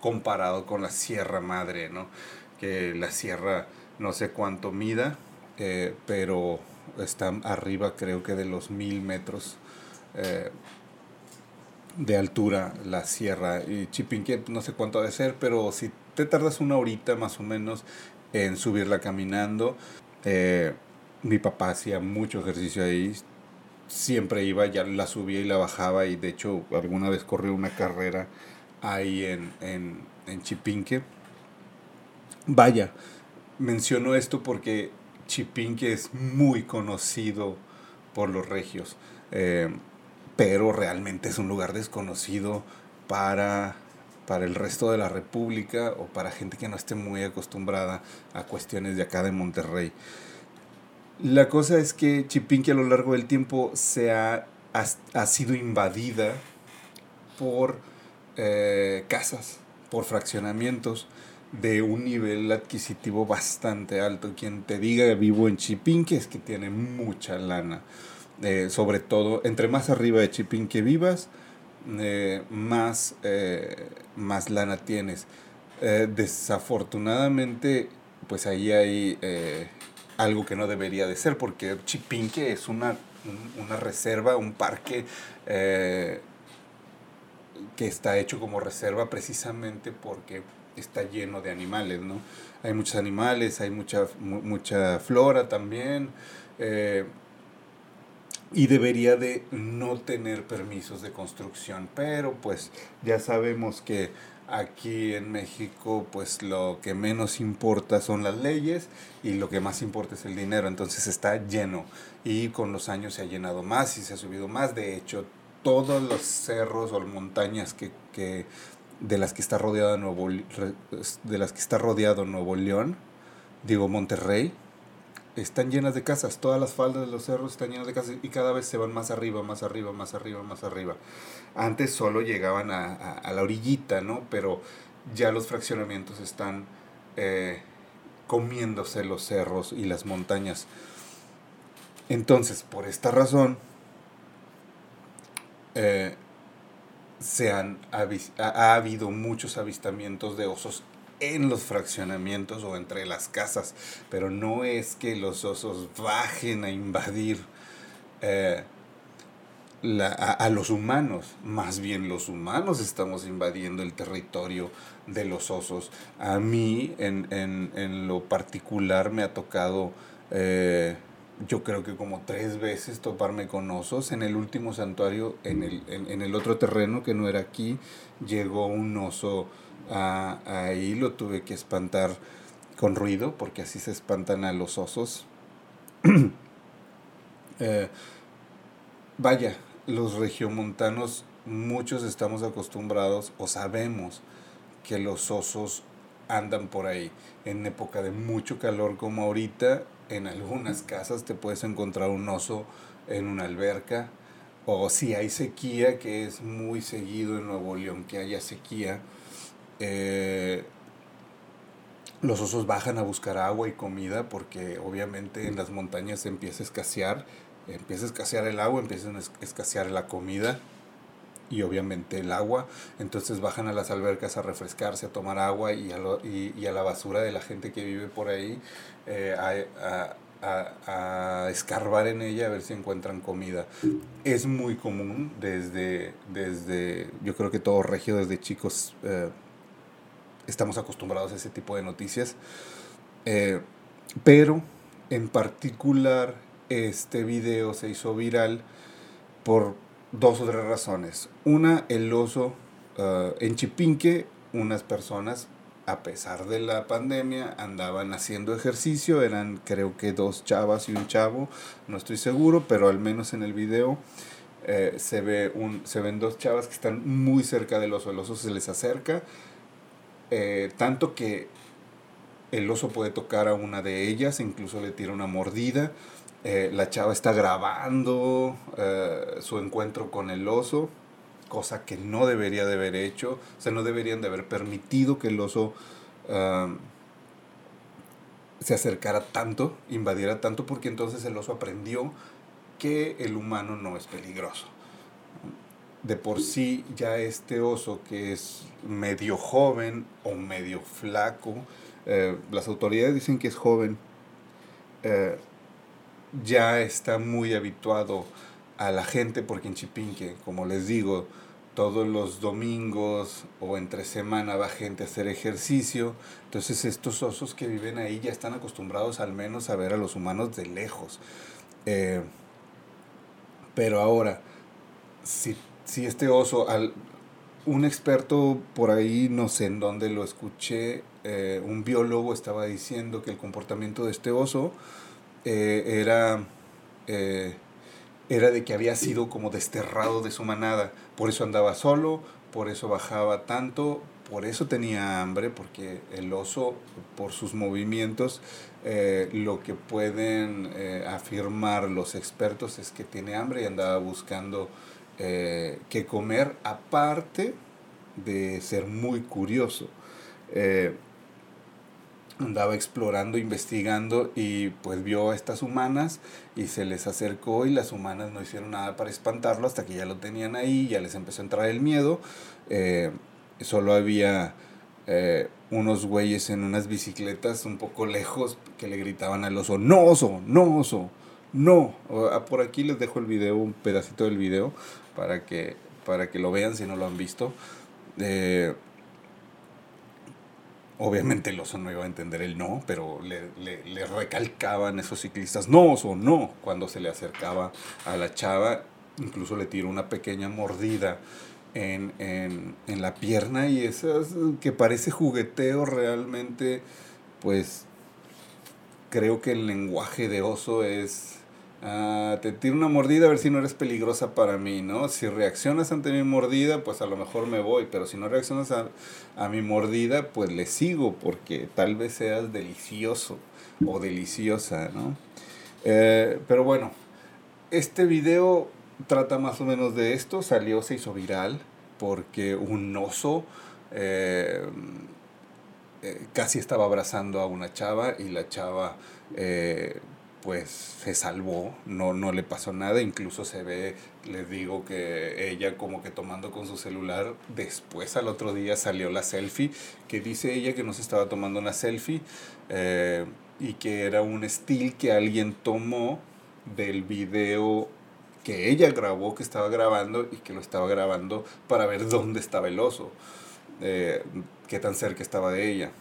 comparado 0.03 0.65
con 0.65 0.81
la 0.81 0.89
Sierra 0.89 1.39
Madre, 1.39 1.89
¿no? 1.89 2.07
Que 2.59 2.93
la 2.93 3.09
sierra 3.09 3.67
no 3.99 4.11
sé 4.11 4.31
cuánto 4.31 4.73
mida, 4.73 5.17
eh, 5.57 5.95
pero 6.05 6.59
está 6.99 7.29
arriba 7.43 7.95
creo 7.95 8.21
que 8.21 8.35
de 8.35 8.43
los 8.43 8.69
mil 8.69 9.01
metros 9.01 9.55
eh, 10.15 10.51
de 11.95 12.17
altura 12.17 12.73
la 12.83 13.05
sierra. 13.05 13.63
Y 13.63 13.87
Chipinque 13.91 14.43
no 14.49 14.61
sé 14.61 14.73
cuánto 14.73 14.99
debe 14.99 15.13
ser, 15.13 15.35
pero 15.39 15.71
si 15.71 15.89
te 16.15 16.25
tardas 16.25 16.59
una 16.59 16.75
horita 16.75 17.15
más 17.15 17.39
o 17.39 17.43
menos 17.43 17.85
en 18.33 18.57
subirla 18.57 18.99
caminando. 18.99 19.77
Eh, 20.25 20.73
mi 21.21 21.39
papá 21.39 21.69
hacía 21.69 22.01
mucho 22.01 22.41
ejercicio 22.41 22.83
ahí, 22.83 23.15
siempre 23.87 24.43
iba, 24.43 24.65
ya 24.65 24.83
la 24.83 25.07
subía 25.07 25.39
y 25.39 25.45
la 25.45 25.55
bajaba 25.55 26.07
y 26.07 26.17
de 26.17 26.27
hecho 26.27 26.65
alguna 26.73 27.09
vez 27.09 27.23
corrió 27.23 27.53
una 27.53 27.69
carrera 27.69 28.27
ahí 28.83 29.25
en, 29.25 29.51
en, 29.61 30.01
en 30.27 30.43
Chipinque. 30.43 31.01
Vaya, 32.45 32.91
menciono 33.57 34.13
esto 34.13 34.43
porque 34.43 34.91
Chipinque 35.25 35.91
es 35.91 36.13
muy 36.13 36.63
conocido 36.63 37.57
por 38.13 38.29
los 38.29 38.47
regios, 38.47 38.95
eh, 39.31 39.75
pero 40.35 40.71
realmente 40.71 41.29
es 41.29 41.39
un 41.39 41.47
lugar 41.47 41.73
desconocido 41.73 42.63
para 43.07 43.75
para 44.25 44.45
el 44.45 44.55
resto 44.55 44.91
de 44.91 44.97
la 44.97 45.09
República 45.09 45.93
o 45.97 46.05
para 46.05 46.31
gente 46.31 46.57
que 46.57 46.67
no 46.69 46.75
esté 46.75 46.95
muy 46.95 47.23
acostumbrada 47.23 48.01
a 48.33 48.43
cuestiones 48.43 48.95
de 48.95 49.03
acá 49.03 49.23
de 49.23 49.31
Monterrey. 49.31 49.91
La 51.21 51.49
cosa 51.49 51.77
es 51.77 51.93
que 51.93 52.25
Chipinque 52.27 52.71
a 52.71 52.75
lo 52.75 52.87
largo 52.87 53.13
del 53.13 53.25
tiempo 53.25 53.71
se 53.73 54.11
ha, 54.11 54.47
ha, 54.73 55.25
sido 55.25 55.53
invadida 55.55 56.33
por 57.37 57.79
eh, 58.37 59.05
casas, 59.07 59.59
por 59.89 60.05
fraccionamientos 60.05 61.07
de 61.51 61.81
un 61.83 62.05
nivel 62.05 62.51
adquisitivo 62.51 63.27
bastante 63.27 64.01
alto. 64.01 64.33
Quien 64.35 64.63
te 64.63 64.79
diga 64.79 65.13
vivo 65.13 65.47
en 65.47 65.57
Chipinque 65.57 66.15
es 66.15 66.25
que 66.27 66.39
tiene 66.39 66.71
mucha 66.71 67.37
lana. 67.37 67.83
Eh, 68.41 68.71
sobre 68.71 68.99
todo, 68.99 69.41
entre 69.45 69.67
más 69.67 69.91
arriba 69.91 70.19
de 70.19 70.31
Chipinque 70.31 70.81
vivas, 70.81 71.29
eh, 71.99 72.41
más, 72.49 73.15
más 74.15 74.49
lana 74.49 74.77
tienes. 74.77 75.27
Desafortunadamente, 75.81 77.89
pues 78.27 78.47
ahí 78.47 78.71
hay 78.71 79.19
algo 80.17 80.45
que 80.45 80.55
no 80.55 80.67
debería 80.67 81.07
de 81.07 81.15
ser, 81.15 81.37
porque 81.37 81.77
Chipinque 81.85 82.51
es 82.53 82.69
una, 82.69 82.95
una 83.59 83.75
reserva, 83.75 84.37
un 84.37 84.53
parque 84.53 85.05
que 87.75 87.87
está 87.87 88.17
hecho 88.17 88.39
como 88.39 88.59
reserva 88.59 89.09
precisamente 89.09 89.91
porque 89.91 90.41
está 90.75 91.03
lleno 91.03 91.41
de 91.41 91.51
animales, 91.51 92.01
¿no? 92.01 92.19
Hay 92.63 92.73
muchos 92.73 92.95
animales, 92.95 93.61
hay 93.61 93.69
mucha, 93.69 94.07
mucha 94.19 94.99
flora 94.99 95.47
también 95.49 96.09
y 98.53 98.67
debería 98.67 99.15
de 99.15 99.43
no 99.51 99.99
tener 99.99 100.43
permisos 100.43 101.01
de 101.01 101.11
construcción, 101.11 101.89
pero 101.95 102.33
pues 102.33 102.71
ya 103.03 103.19
sabemos 103.19 103.81
que 103.81 104.11
aquí 104.47 105.15
en 105.15 105.31
México 105.31 106.05
pues 106.11 106.43
lo 106.43 106.79
que 106.81 106.93
menos 106.93 107.39
importa 107.39 108.01
son 108.01 108.23
las 108.23 108.37
leyes 108.37 108.87
y 109.23 109.33
lo 109.33 109.49
que 109.49 109.59
más 109.59 109.81
importa 109.81 110.15
es 110.15 110.25
el 110.25 110.35
dinero, 110.35 110.67
entonces 110.67 111.07
está 111.07 111.47
lleno 111.47 111.85
y 112.23 112.49
con 112.49 112.71
los 112.71 112.89
años 112.89 113.15
se 113.15 113.23
ha 113.23 113.25
llenado 113.25 113.63
más 113.63 113.97
y 113.97 114.01
se 114.01 114.13
ha 114.13 114.17
subido 114.17 114.47
más, 114.47 114.75
de 114.75 114.95
hecho 114.95 115.25
todos 115.63 116.01
los 116.03 116.21
cerros 116.21 116.91
o 116.91 116.99
montañas 117.01 117.73
que, 117.73 117.91
que 118.11 118.45
de 118.99 119.17
las 119.17 119.33
que 119.33 119.41
está 119.41 119.57
rodeado 119.57 119.97
Nuevo 119.97 120.29
de 120.29 121.37
las 121.37 121.53
que 121.53 121.59
está 121.59 121.77
rodeado 121.77 122.25
Nuevo 122.25 122.55
León, 122.55 122.95
digo 123.63 123.87
Monterrey, 123.87 124.53
están 125.35 125.71
llenas 125.71 125.95
de 125.95 126.03
casas, 126.03 126.37
todas 126.37 126.59
las 126.59 126.73
faldas 126.73 127.05
de 127.05 127.11
los 127.11 127.25
cerros 127.25 127.53
están 127.53 127.71
llenas 127.71 127.87
de 127.87 127.93
casas 127.93 128.15
y 128.21 128.29
cada 128.29 128.51
vez 128.51 128.67
se 128.67 128.77
van 128.77 128.93
más 128.93 129.09
arriba, 129.09 129.41
más 129.41 129.63
arriba, 129.63 129.91
más 129.91 130.13
arriba, 130.13 130.43
más 130.43 130.63
arriba. 130.63 130.95
Antes 131.55 131.91
solo 131.93 132.21
llegaban 132.21 132.69
a, 132.71 133.31
la 133.33 133.41
orillita, 133.41 134.01
¿no? 134.01 134.21
Pero 134.29 134.61
ya 135.15 135.31
los 135.31 135.47
fraccionamientos 135.47 136.19
están 136.19 136.65
eh, 137.17 137.61
comiéndose 138.27 139.03
los 139.03 139.25
cerros 139.25 139.73
y 139.73 139.85
las 139.85 140.05
montañas. 140.05 140.67
Entonces, 142.09 142.63
por 142.63 142.85
esta 142.85 143.09
razón, 143.09 143.57
eh, 145.75 146.15
se 147.19 147.51
han, 147.51 147.77
ha 147.91 148.75
habido 148.75 149.09
muchos 149.11 149.57
avistamientos 149.57 150.37
de 150.37 150.45
osos 150.45 150.83
en 151.19 151.49
los 151.49 151.63
fraccionamientos 151.63 152.63
o 152.63 152.75
entre 152.75 153.05
las 153.05 153.29
casas, 153.29 153.73
pero 154.09 154.29
no 154.29 154.65
es 154.65 154.95
que 154.95 155.15
los 155.15 155.45
osos 155.45 155.89
bajen 155.97 156.65
a 156.65 156.69
invadir 156.69 157.39
eh, 158.21 158.63
a, 159.83 160.49
los 160.49 160.69
humanos, 160.69 161.35
más 161.43 161.79
bien 161.79 162.07
los 162.07 162.29
humanos 162.29 162.79
estamos 162.79 163.25
invadiendo 163.25 163.83
el 163.83 163.93
territorio 163.93 164.71
de 165.07 165.25
los 165.25 165.51
osos. 165.51 165.91
A 166.19 166.39
mí 166.39 166.95
en, 166.97 168.07
lo 168.07 168.23
particular 168.23 169.11
me 169.11 169.23
ha 169.23 169.33
tocado... 169.33 169.91
Eh, 170.31 170.95
yo 171.47 171.63
creo 171.63 171.83
que 171.83 171.95
como 171.95 172.21
tres 172.25 172.59
veces 172.59 172.99
toparme 172.99 173.47
con 173.47 173.69
osos. 173.71 174.11
En 174.11 174.21
el 174.23 174.35
último 174.35 174.73
santuario, 174.73 175.35
en 175.43 175.63
el, 175.63 175.83
en 175.87 176.21
el 176.21 176.35
otro 176.35 176.57
terreno 176.57 177.03
que 177.03 177.13
no 177.13 177.27
era 177.27 177.39
aquí, 177.39 177.79
llegó 178.25 178.67
un 178.67 178.95
oso 178.97 179.47
ahí 179.89 180.95
lo 180.95 181.13
tuve 181.13 181.41
que 181.41 181.53
espantar 181.53 182.11
con 182.77 182.95
ruido, 182.95 183.35
porque 183.37 183.61
así 183.61 183.79
se 183.79 183.91
espantan 183.91 184.45
a 184.45 184.53
los 184.53 184.77
osos. 184.77 185.25
Eh, 187.59 187.87
vaya, 189.19 189.55
los 189.85 190.15
regiomontanos, 190.15 191.23
muchos 191.45 192.01
estamos 192.03 192.41
acostumbrados 192.41 193.31
o 193.37 193.45
sabemos 193.45 194.23
que 194.83 194.97
los 194.97 195.29
osos 195.29 195.83
andan 196.27 196.67
por 196.67 196.87
ahí. 196.87 197.11
En 197.45 197.63
época 197.67 198.01
de 198.01 198.09
mucho 198.09 198.57
calor 198.57 198.97
como 198.97 199.21
ahorita, 199.21 199.83
en 200.15 200.27
algunas 200.27 200.81
casas 200.81 201.23
te 201.23 201.33
puedes 201.35 201.63
encontrar 201.63 202.09
un 202.09 202.27
oso 202.29 202.65
en 203.07 203.27
una 203.27 203.45
alberca. 203.45 204.09
O 204.65 204.89
si 204.89 205.13
hay 205.13 205.29
sequía, 205.29 205.99
que 205.99 206.25
es 206.25 206.41
muy 206.41 206.81
seguido 206.81 207.37
en 207.37 207.47
Nuevo 207.47 207.75
León, 207.75 208.05
que 208.05 208.17
haya 208.17 208.39
sequía, 208.39 209.01
eh, 209.79 210.63
los 212.21 212.39
osos 212.39 212.65
bajan 212.65 212.97
a 212.97 213.01
buscar 213.01 213.37
agua 213.37 213.67
y 213.67 213.73
comida 213.73 214.29
porque 214.29 214.79
obviamente 214.79 215.47
en 215.47 215.57
las 215.57 215.69
montañas 215.69 216.25
empieza 216.25 216.63
a 216.63 216.65
escasear, 216.65 217.25
empieza 217.67 218.03
a 218.03 218.07
escasear 218.07 218.47
el 218.47 218.61
agua, 218.61 218.79
empieza 218.79 219.09
a 219.09 219.43
escasear 219.43 219.91
la 219.91 220.07
comida 220.07 220.59
y 221.49 221.61
obviamente 221.61 222.19
el 222.19 222.31
agua, 222.31 222.65
entonces 222.99 223.41
bajan 223.41 223.67
a 223.67 223.73
las 223.73 223.91
albercas 223.91 224.37
a 224.37 224.41
refrescarse, 224.41 225.05
a 225.05 225.09
tomar 225.09 225.37
agua 225.37 225.73
y, 225.73 225.91
a 225.91 226.71
la 226.71 226.81
basura 226.81 227.21
de 227.21 227.31
la 227.31 227.41
gente 227.41 227.71
que 227.71 227.83
vive 227.83 228.07
por 228.07 228.29
ahí, 228.29 228.59
eh, 229.07 229.35
a, 229.37 230.15
a, 230.43 231.49
escarbar 231.49 232.07
en 232.07 232.21
ella 232.21 232.47
a 232.47 232.49
ver 232.49 232.61
si 232.61 232.73
encuentran 232.73 233.21
comida. 233.21 233.65
Es 234.23 234.45
muy 234.45 234.75
común 234.75 235.31
desde, 235.39 236.13
desde 236.33 237.09
yo 237.23 237.35
creo 237.35 237.51
que 237.51 237.59
todo 237.59 237.83
regio 237.83 238.17
desde 238.17 238.39
chicos 238.39 238.95
eh, 239.03 239.29
estamos 240.47 240.77
acostumbrados 240.77 241.31
a 241.31 241.35
ese 241.35 241.49
tipo 241.49 241.75
de 241.75 241.83
noticias. 241.83 242.35
Eh, 243.25 243.61
pero 244.23 244.61
en 245.09 245.29
particular 245.29 246.35
este 246.69 247.23
video 247.23 247.73
se 247.73 247.89
hizo 247.89 248.15
viral 248.15 248.61
por 249.43 249.75
dos 250.11 250.41
o 250.41 250.45
tres 250.45 250.63
razones. 250.63 251.29
Una, 251.45 251.85
el 251.89 252.11
oso 252.13 252.53
eh, 252.97 253.33
en 253.39 253.55
Chipinque, 253.55 254.27
unas 254.51 254.83
personas, 254.83 255.47
a 255.85 256.01
pesar 256.01 256.45
de 256.45 256.59
la 256.59 256.87
pandemia, 256.87 257.55
andaban 257.57 258.13
haciendo 258.13 258.55
ejercicio, 258.55 259.21
eran 259.21 259.59
creo 259.65 259.97
que 259.97 260.13
dos 260.13 260.45
chavas 260.45 260.87
y 260.87 260.93
un 260.93 261.07
chavo, 261.07 261.49
no 261.87 261.97
estoy 261.97 262.17
seguro, 262.17 262.65
pero 262.67 262.87
al 262.87 262.99
menos 262.99 263.33
en 263.33 263.43
el 263.43 263.53
video 263.53 263.97
eh, 264.65 264.95
se, 264.97 265.19
ve 265.21 265.51
un, 265.53 265.81
se 265.85 265.99
ven 265.99 266.19
dos 266.19 266.37
chavas 266.37 266.67
que 266.67 266.73
están 266.73 267.05
muy 267.05 267.43
cerca 267.43 267.79
del 267.79 267.93
oso, 267.93 268.11
el 268.11 268.19
oso 268.19 268.35
se 268.35 268.51
les 268.51 268.69
acerca, 268.69 269.23
eh, 270.31 270.71
tanto 270.77 271.15
que 271.15 271.49
el 272.51 272.69
oso 272.71 272.87
puede 272.89 273.11
tocar 273.11 273.49
a 273.49 273.53
una 273.53 273.81
de 273.81 274.07
ellas, 274.07 274.39
incluso 274.39 274.79
le 274.79 274.91
tira 274.91 275.11
una 275.11 275.27
mordida. 275.27 275.91
Eh, 276.45 276.69
la 276.73 276.89
chava 276.89 277.13
está 277.13 277.31
grabando 277.31 278.55
su 279.39 279.59
encuentro 279.59 280.11
con 280.11 280.29
el 280.29 280.47
oso, 280.47 280.89
cosa 281.53 281.85
que 281.85 281.97
no 281.97 282.25
debería 282.25 282.65
de 282.65 282.73
haber 282.73 282.95
hecho. 282.95 283.37
O 283.59 283.61
sea, 283.61 283.71
no 283.71 283.83
deberían 283.83 284.21
de 284.21 284.27
haber 284.27 284.47
permitido 284.47 285.19
que 285.19 285.27
el 285.27 285.39
oso 285.39 285.75
se 288.63 288.73
acercara 288.73 289.21
tanto, 289.25 289.77
invadiera 289.89 290.41
tanto, 290.41 290.65
porque 290.65 290.87
entonces 290.87 291.23
el 291.25 291.37
oso 291.37 291.51
aprendió 291.51 292.11
que 292.79 293.15
el 293.19 293.35
humano 293.35 293.75
no 293.75 293.97
es 293.97 294.07
peligroso. 294.07 294.65
De 296.01 296.15
por 296.15 296.41
sí 296.41 296.83
ya 296.95 297.17
este 297.17 297.61
oso 297.61 298.01
que 298.09 298.33
es 298.33 298.63
medio 298.87 299.37
joven 299.37 300.05
o 300.23 300.33
medio 300.33 300.81
flaco, 300.81 301.55
eh, 302.05 302.37
las 302.51 302.67
autoridades 302.67 303.15
dicen 303.15 303.39
que 303.39 303.47
es 303.47 303.55
joven, 303.55 303.97
eh, 305.03 305.37
ya 306.43 306.81
está 306.81 307.19
muy 307.19 307.53
habituado 307.53 308.25
a 308.77 308.91
la 308.91 309.03
gente 309.03 309.43
porque 309.43 309.67
en 309.67 309.75
Chipinque, 309.75 310.35
como 310.43 310.65
les 310.65 310.87
digo, 310.87 311.27
todos 311.75 312.07
los 312.07 312.39
domingos 312.39 313.45
o 313.59 313.77
entre 313.77 314.05
semana 314.05 314.55
va 314.55 314.69
gente 314.69 315.03
a 315.03 315.05
hacer 315.05 315.27
ejercicio. 315.27 316.13
Entonces 316.45 316.85
estos 316.85 317.23
osos 317.23 317.53
que 317.53 317.67
viven 317.67 317.97
ahí 317.97 318.19
ya 318.19 318.31
están 318.31 318.53
acostumbrados 318.53 319.19
al 319.19 319.33
menos 319.33 319.69
a 319.69 319.75
ver 319.75 319.93
a 319.93 319.97
los 319.97 320.15
humanos 320.15 320.55
de 320.55 320.65
lejos. 320.65 321.19
Eh, 321.85 322.21
pero 323.75 324.01
ahora, 324.01 324.41
si, 325.23 325.55
si 325.85 326.05
este 326.05 326.27
oso, 326.27 326.67
un 327.65 327.85
experto 327.85 328.59
por 328.75 328.91
ahí, 328.91 329.27
no 329.29 329.49
sé 329.49 329.65
en 329.65 329.79
dónde 329.79 330.09
lo 330.09 330.23
escuché, 330.23 331.03
eh, 331.23 331.61
un 331.65 331.83
biólogo 331.83 332.33
estaba 332.33 332.65
diciendo 332.65 333.23
que 333.23 333.31
el 333.31 333.37
comportamiento 333.37 334.05
de 334.05 334.11
este 334.11 334.31
oso 334.31 334.71
eh, 335.45 336.01
era 336.01 336.45
era 338.29 338.51
de 338.51 338.63
que 338.63 338.73
había 338.73 338.95
sido 338.95 339.29
como 339.29 339.49
desterrado 339.49 340.21
de 340.21 340.31
su 340.31 340.43
manada. 340.43 340.91
Por 341.15 341.29
eso 341.29 341.43
andaba 341.43 341.75
solo, 341.75 342.21
por 342.51 342.69
eso 342.69 342.87
bajaba 342.87 343.45
tanto, 343.45 344.01
por 344.29 344.45
eso 344.45 344.67
tenía 344.67 345.21
hambre, 345.21 345.49
porque 345.49 346.01
el 346.13 346.31
oso, 346.33 346.75
por 347.17 347.31
sus 347.31 347.53
movimientos, 347.53 348.41
eh, 348.85 349.29
lo 349.33 349.61
que 349.61 349.73
pueden 349.73 350.71
eh, 350.75 351.05
afirmar 351.07 351.89
los 351.89 352.15
expertos 352.15 352.79
es 352.79 352.91
que 352.91 353.03
tiene 353.03 353.35
hambre 353.35 353.63
y 353.63 353.65
andaba 353.65 353.97
buscando 353.97 354.69
eh, 355.19 355.79
qué 355.89 356.05
comer, 356.05 356.55
aparte 356.63 357.53
de 358.15 358.61
ser 358.61 358.85
muy 358.85 359.21
curioso 359.21 359.87
andaba 362.39 362.75
explorando, 362.75 363.37
investigando 363.37 364.31
y 364.35 364.69
pues 364.69 365.03
vio 365.03 365.31
a 365.31 365.35
estas 365.35 365.61
humanas 365.61 366.19
y 366.55 366.67
se 366.67 366.85
les 366.85 367.07
acercó 367.07 367.65
y 367.65 367.71
las 367.71 367.91
humanas 367.91 368.31
no 368.31 368.41
hicieron 368.41 368.71
nada 368.71 368.95
para 368.95 369.09
espantarlo 369.09 369.67
hasta 369.67 369.85
que 369.85 369.93
ya 369.93 370.05
lo 370.05 370.17
tenían 370.17 370.55
ahí, 370.55 370.87
ya 370.87 370.99
les 370.99 371.15
empezó 371.15 371.41
a 371.41 371.45
entrar 371.45 371.69
el 371.69 371.79
miedo. 371.79 372.19
Eh, 372.69 373.11
solo 373.61 373.93
había 373.93 374.53
eh, 375.07 375.47
unos 375.69 376.05
güeyes 376.05 376.49
en 376.49 376.63
unas 376.63 376.87
bicicletas 376.87 377.65
un 377.65 377.77
poco 377.77 378.05
lejos 378.05 378.57
que 378.77 378.87
le 378.87 378.97
gritaban 378.97 379.43
al 379.43 379.57
oso, 379.57 379.77
no 379.77 380.01
oso, 380.01 380.41
no 380.45 380.77
oso, 380.77 381.09
no. 381.51 381.95
Ah, 382.31 382.45
por 382.45 382.61
aquí 382.61 382.83
les 382.83 382.99
dejo 382.99 383.19
el 383.19 383.25
video, 383.25 383.57
un 383.57 383.73
pedacito 383.73 384.23
del 384.25 384.37
video 384.37 384.73
para 385.15 385.45
que, 385.45 385.75
para 386.05 386.29
que 386.29 386.39
lo 386.39 386.51
vean 386.51 386.75
si 386.75 386.85
no 386.85 386.95
lo 386.95 387.05
han 387.05 387.17
visto. 387.17 387.53
Eh, 388.17 388.73
Obviamente 390.99 391.49
el 391.49 391.59
oso 391.59 391.77
no 391.77 391.91
iba 391.91 392.03
a 392.03 392.05
entender 392.05 392.41
el 392.41 392.57
no, 392.57 392.83
pero 392.85 393.19
le, 393.21 393.49
le, 393.57 394.05
recalcaban 394.05 394.99
esos 394.99 395.21
ciclistas 395.21 395.67
no 395.67 395.93
oso, 395.93 396.15
no, 396.15 396.51
cuando 396.61 396.87
se 396.87 396.99
le 396.99 397.09
acercaba 397.09 397.71
a 398.05 398.15
la 398.15 398.33
chava, 398.33 398.83
incluso 399.17 399.55
le 399.57 399.65
tiró 399.65 399.89
una 399.89 400.07
pequeña 400.07 400.49
mordida 400.49 401.19
en, 401.73 402.13
en, 402.19 402.75
en 402.87 403.01
la 403.01 403.15
pierna 403.15 403.67
y 403.67 403.83
eso 403.83 404.23
que 404.61 404.71
parece 404.71 405.09
jugueteo 405.09 405.85
realmente, 405.85 406.83
pues 407.41 407.85
creo 409.09 409.41
que 409.41 409.51
el 409.53 409.65
lenguaje 409.65 410.27
de 410.27 410.41
oso 410.41 410.83
es 410.83 411.42
Ah, 411.85 412.37
te 412.41 412.53
tiro 412.53 412.75
una 412.75 412.87
mordida 412.87 413.25
a 413.25 413.29
ver 413.29 413.37
si 413.37 413.49
no 413.49 413.59
eres 413.59 413.73
peligrosa 413.73 414.33
para 414.33 414.57
mí, 414.57 414.81
¿no? 414.81 415.09
Si 415.09 415.27
reaccionas 415.27 415.91
ante 415.91 416.13
mi 416.13 416.23
mordida, 416.23 416.81
pues 416.81 417.01
a 417.01 417.05
lo 417.05 417.17
mejor 417.17 417.45
me 417.47 417.59
voy, 417.59 417.89
pero 417.91 418.07
si 418.07 418.15
no 418.15 418.29
reaccionas 418.29 418.71
a, 418.71 418.87
a 419.35 419.49
mi 419.49 419.61
mordida, 419.61 420.29
pues 420.29 420.49
le 420.49 420.65
sigo 420.65 421.15
porque 421.15 421.67
tal 421.75 421.97
vez 421.97 422.13
seas 422.13 422.53
delicioso 422.53 423.37
o 423.85 423.99
deliciosa, 423.99 424.91
¿no? 424.93 425.17
Eh, 425.83 426.39
pero 426.47 426.63
bueno, 426.63 426.91
este 427.69 428.05
video 428.05 428.69
trata 429.07 429.37
más 429.37 429.59
o 429.59 429.65
menos 429.65 429.93
de 429.93 430.13
esto, 430.13 430.41
salió, 430.41 430.81
se 430.83 430.95
hizo 430.95 431.13
viral 431.13 431.59
porque 431.99 432.55
un 432.55 432.95
oso... 432.95 433.43
Eh, 433.91 434.65
eh, 436.01 436.27
casi 436.33 436.59
estaba 436.59 436.83
abrazando 436.83 437.39
a 437.39 437.45
una 437.45 437.71
chava 437.71 438.15
y 438.19 438.27
la 438.27 438.49
chava 438.49 438.97
pues 440.43 440.69
se 440.69 441.15
salvó, 441.15 441.73
no, 441.85 442.13
no 442.13 442.33
le 442.33 442.43
pasó 442.43 442.73
nada, 442.73 443.01
incluso 443.01 443.45
se 443.45 443.63
ve, 443.63 443.95
les 444.25 444.49
digo 444.49 444.83
que 444.83 445.49
ella 445.49 445.77
como 445.77 446.03
que 446.03 446.11
tomando 446.11 446.51
con 446.51 446.67
su 446.67 446.75
celular, 446.75 447.33
después 447.55 448.17
al 448.17 448.27
otro 448.27 448.53
día 448.53 448.75
salió 448.75 449.09
la 449.09 449.23
selfie, 449.23 449.71
que 450.09 450.19
dice 450.19 450.53
ella 450.53 450.75
que 450.75 450.83
no 450.83 450.91
se 450.91 451.01
estaba 451.01 451.29
tomando 451.29 451.59
una 451.59 451.71
selfie 451.71 452.19
eh, 452.67 453.25
y 453.61 453.75
que 453.75 454.03
era 454.03 454.21
un 454.21 454.43
still 454.43 454.95
que 454.95 455.13
alguien 455.13 455.53
tomó 455.53 456.19
del 456.75 457.03
video 457.03 457.87
que 458.43 458.69
ella 458.69 458.91
grabó, 458.91 459.35
que 459.35 459.43
estaba 459.43 459.69
grabando 459.69 460.27
y 460.29 460.37
que 460.37 460.51
lo 460.51 460.59
estaba 460.59 460.89
grabando 460.89 461.45
para 461.69 461.85
ver 461.85 462.09
dónde 462.09 462.41
estaba 462.41 462.67
el 462.67 462.81
oso, 462.81 463.13
eh, 463.79 464.21
qué 464.67 464.79
tan 464.79 464.93
cerca 464.95 465.23
estaba 465.23 465.53
de 465.53 465.71
ella 465.71 465.91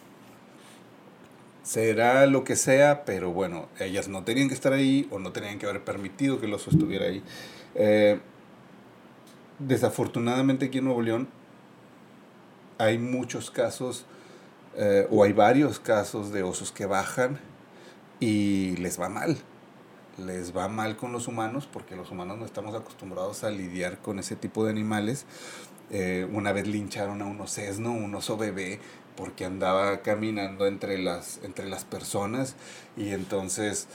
será 1.63 2.25
lo 2.27 2.43
que 2.43 2.55
sea, 2.55 3.05
pero 3.05 3.31
bueno, 3.31 3.69
ellas 3.79 4.09
no 4.09 4.23
tenían 4.23 4.49
que 4.49 4.53
estar 4.53 4.73
ahí 4.73 5.07
o 5.11 5.19
no 5.19 5.31
tenían 5.31 5.57
que 5.57 5.65
haber 5.65 5.83
permitido 5.83 6.39
que 6.39 6.45
el 6.45 6.53
oso 6.53 6.69
estuviera 6.69 7.05
ahí. 7.05 7.23
Eh, 7.75 8.19
desafortunadamente 9.59 10.65
aquí 10.65 10.79
en 10.79 10.85
Nuevo 10.85 11.01
León 11.01 11.27
hay 12.77 12.97
muchos 12.97 13.49
casos 13.49 14.05
eh, 14.75 15.07
o 15.09 15.23
hay 15.23 15.33
varios 15.33 15.79
casos 15.79 16.31
de 16.31 16.43
osos 16.43 16.71
que 16.71 16.85
bajan 16.85 17.39
y 18.19 18.75
les 18.77 18.99
va 18.99 19.09
mal. 19.09 19.37
Les 20.17 20.55
va 20.55 20.67
mal 20.67 20.95
con 20.95 21.11
los 21.11 21.27
humanos 21.27 21.67
porque 21.71 21.95
los 21.95 22.11
humanos 22.11 22.37
no 22.37 22.45
estamos 22.45 22.75
acostumbrados 22.75 23.43
a 23.43 23.49
lidiar 23.49 23.99
con 23.99 24.19
ese 24.19 24.35
tipo 24.35 24.63
de 24.65 24.71
animales. 24.71 25.25
Eh, 25.91 26.27
una 26.31 26.51
vez 26.53 26.67
lincharon 26.67 27.21
a 27.21 27.25
un 27.25 27.39
osesno, 27.41 27.91
un 27.91 28.13
oso 28.15 28.37
bebé, 28.37 28.79
porque 29.15 29.45
andaba 29.45 30.01
caminando 30.01 30.67
entre 30.67 30.97
las, 30.97 31.39
entre 31.43 31.69
las 31.69 31.85
personas 31.85 32.55
y 32.97 33.09
entonces 33.09 33.87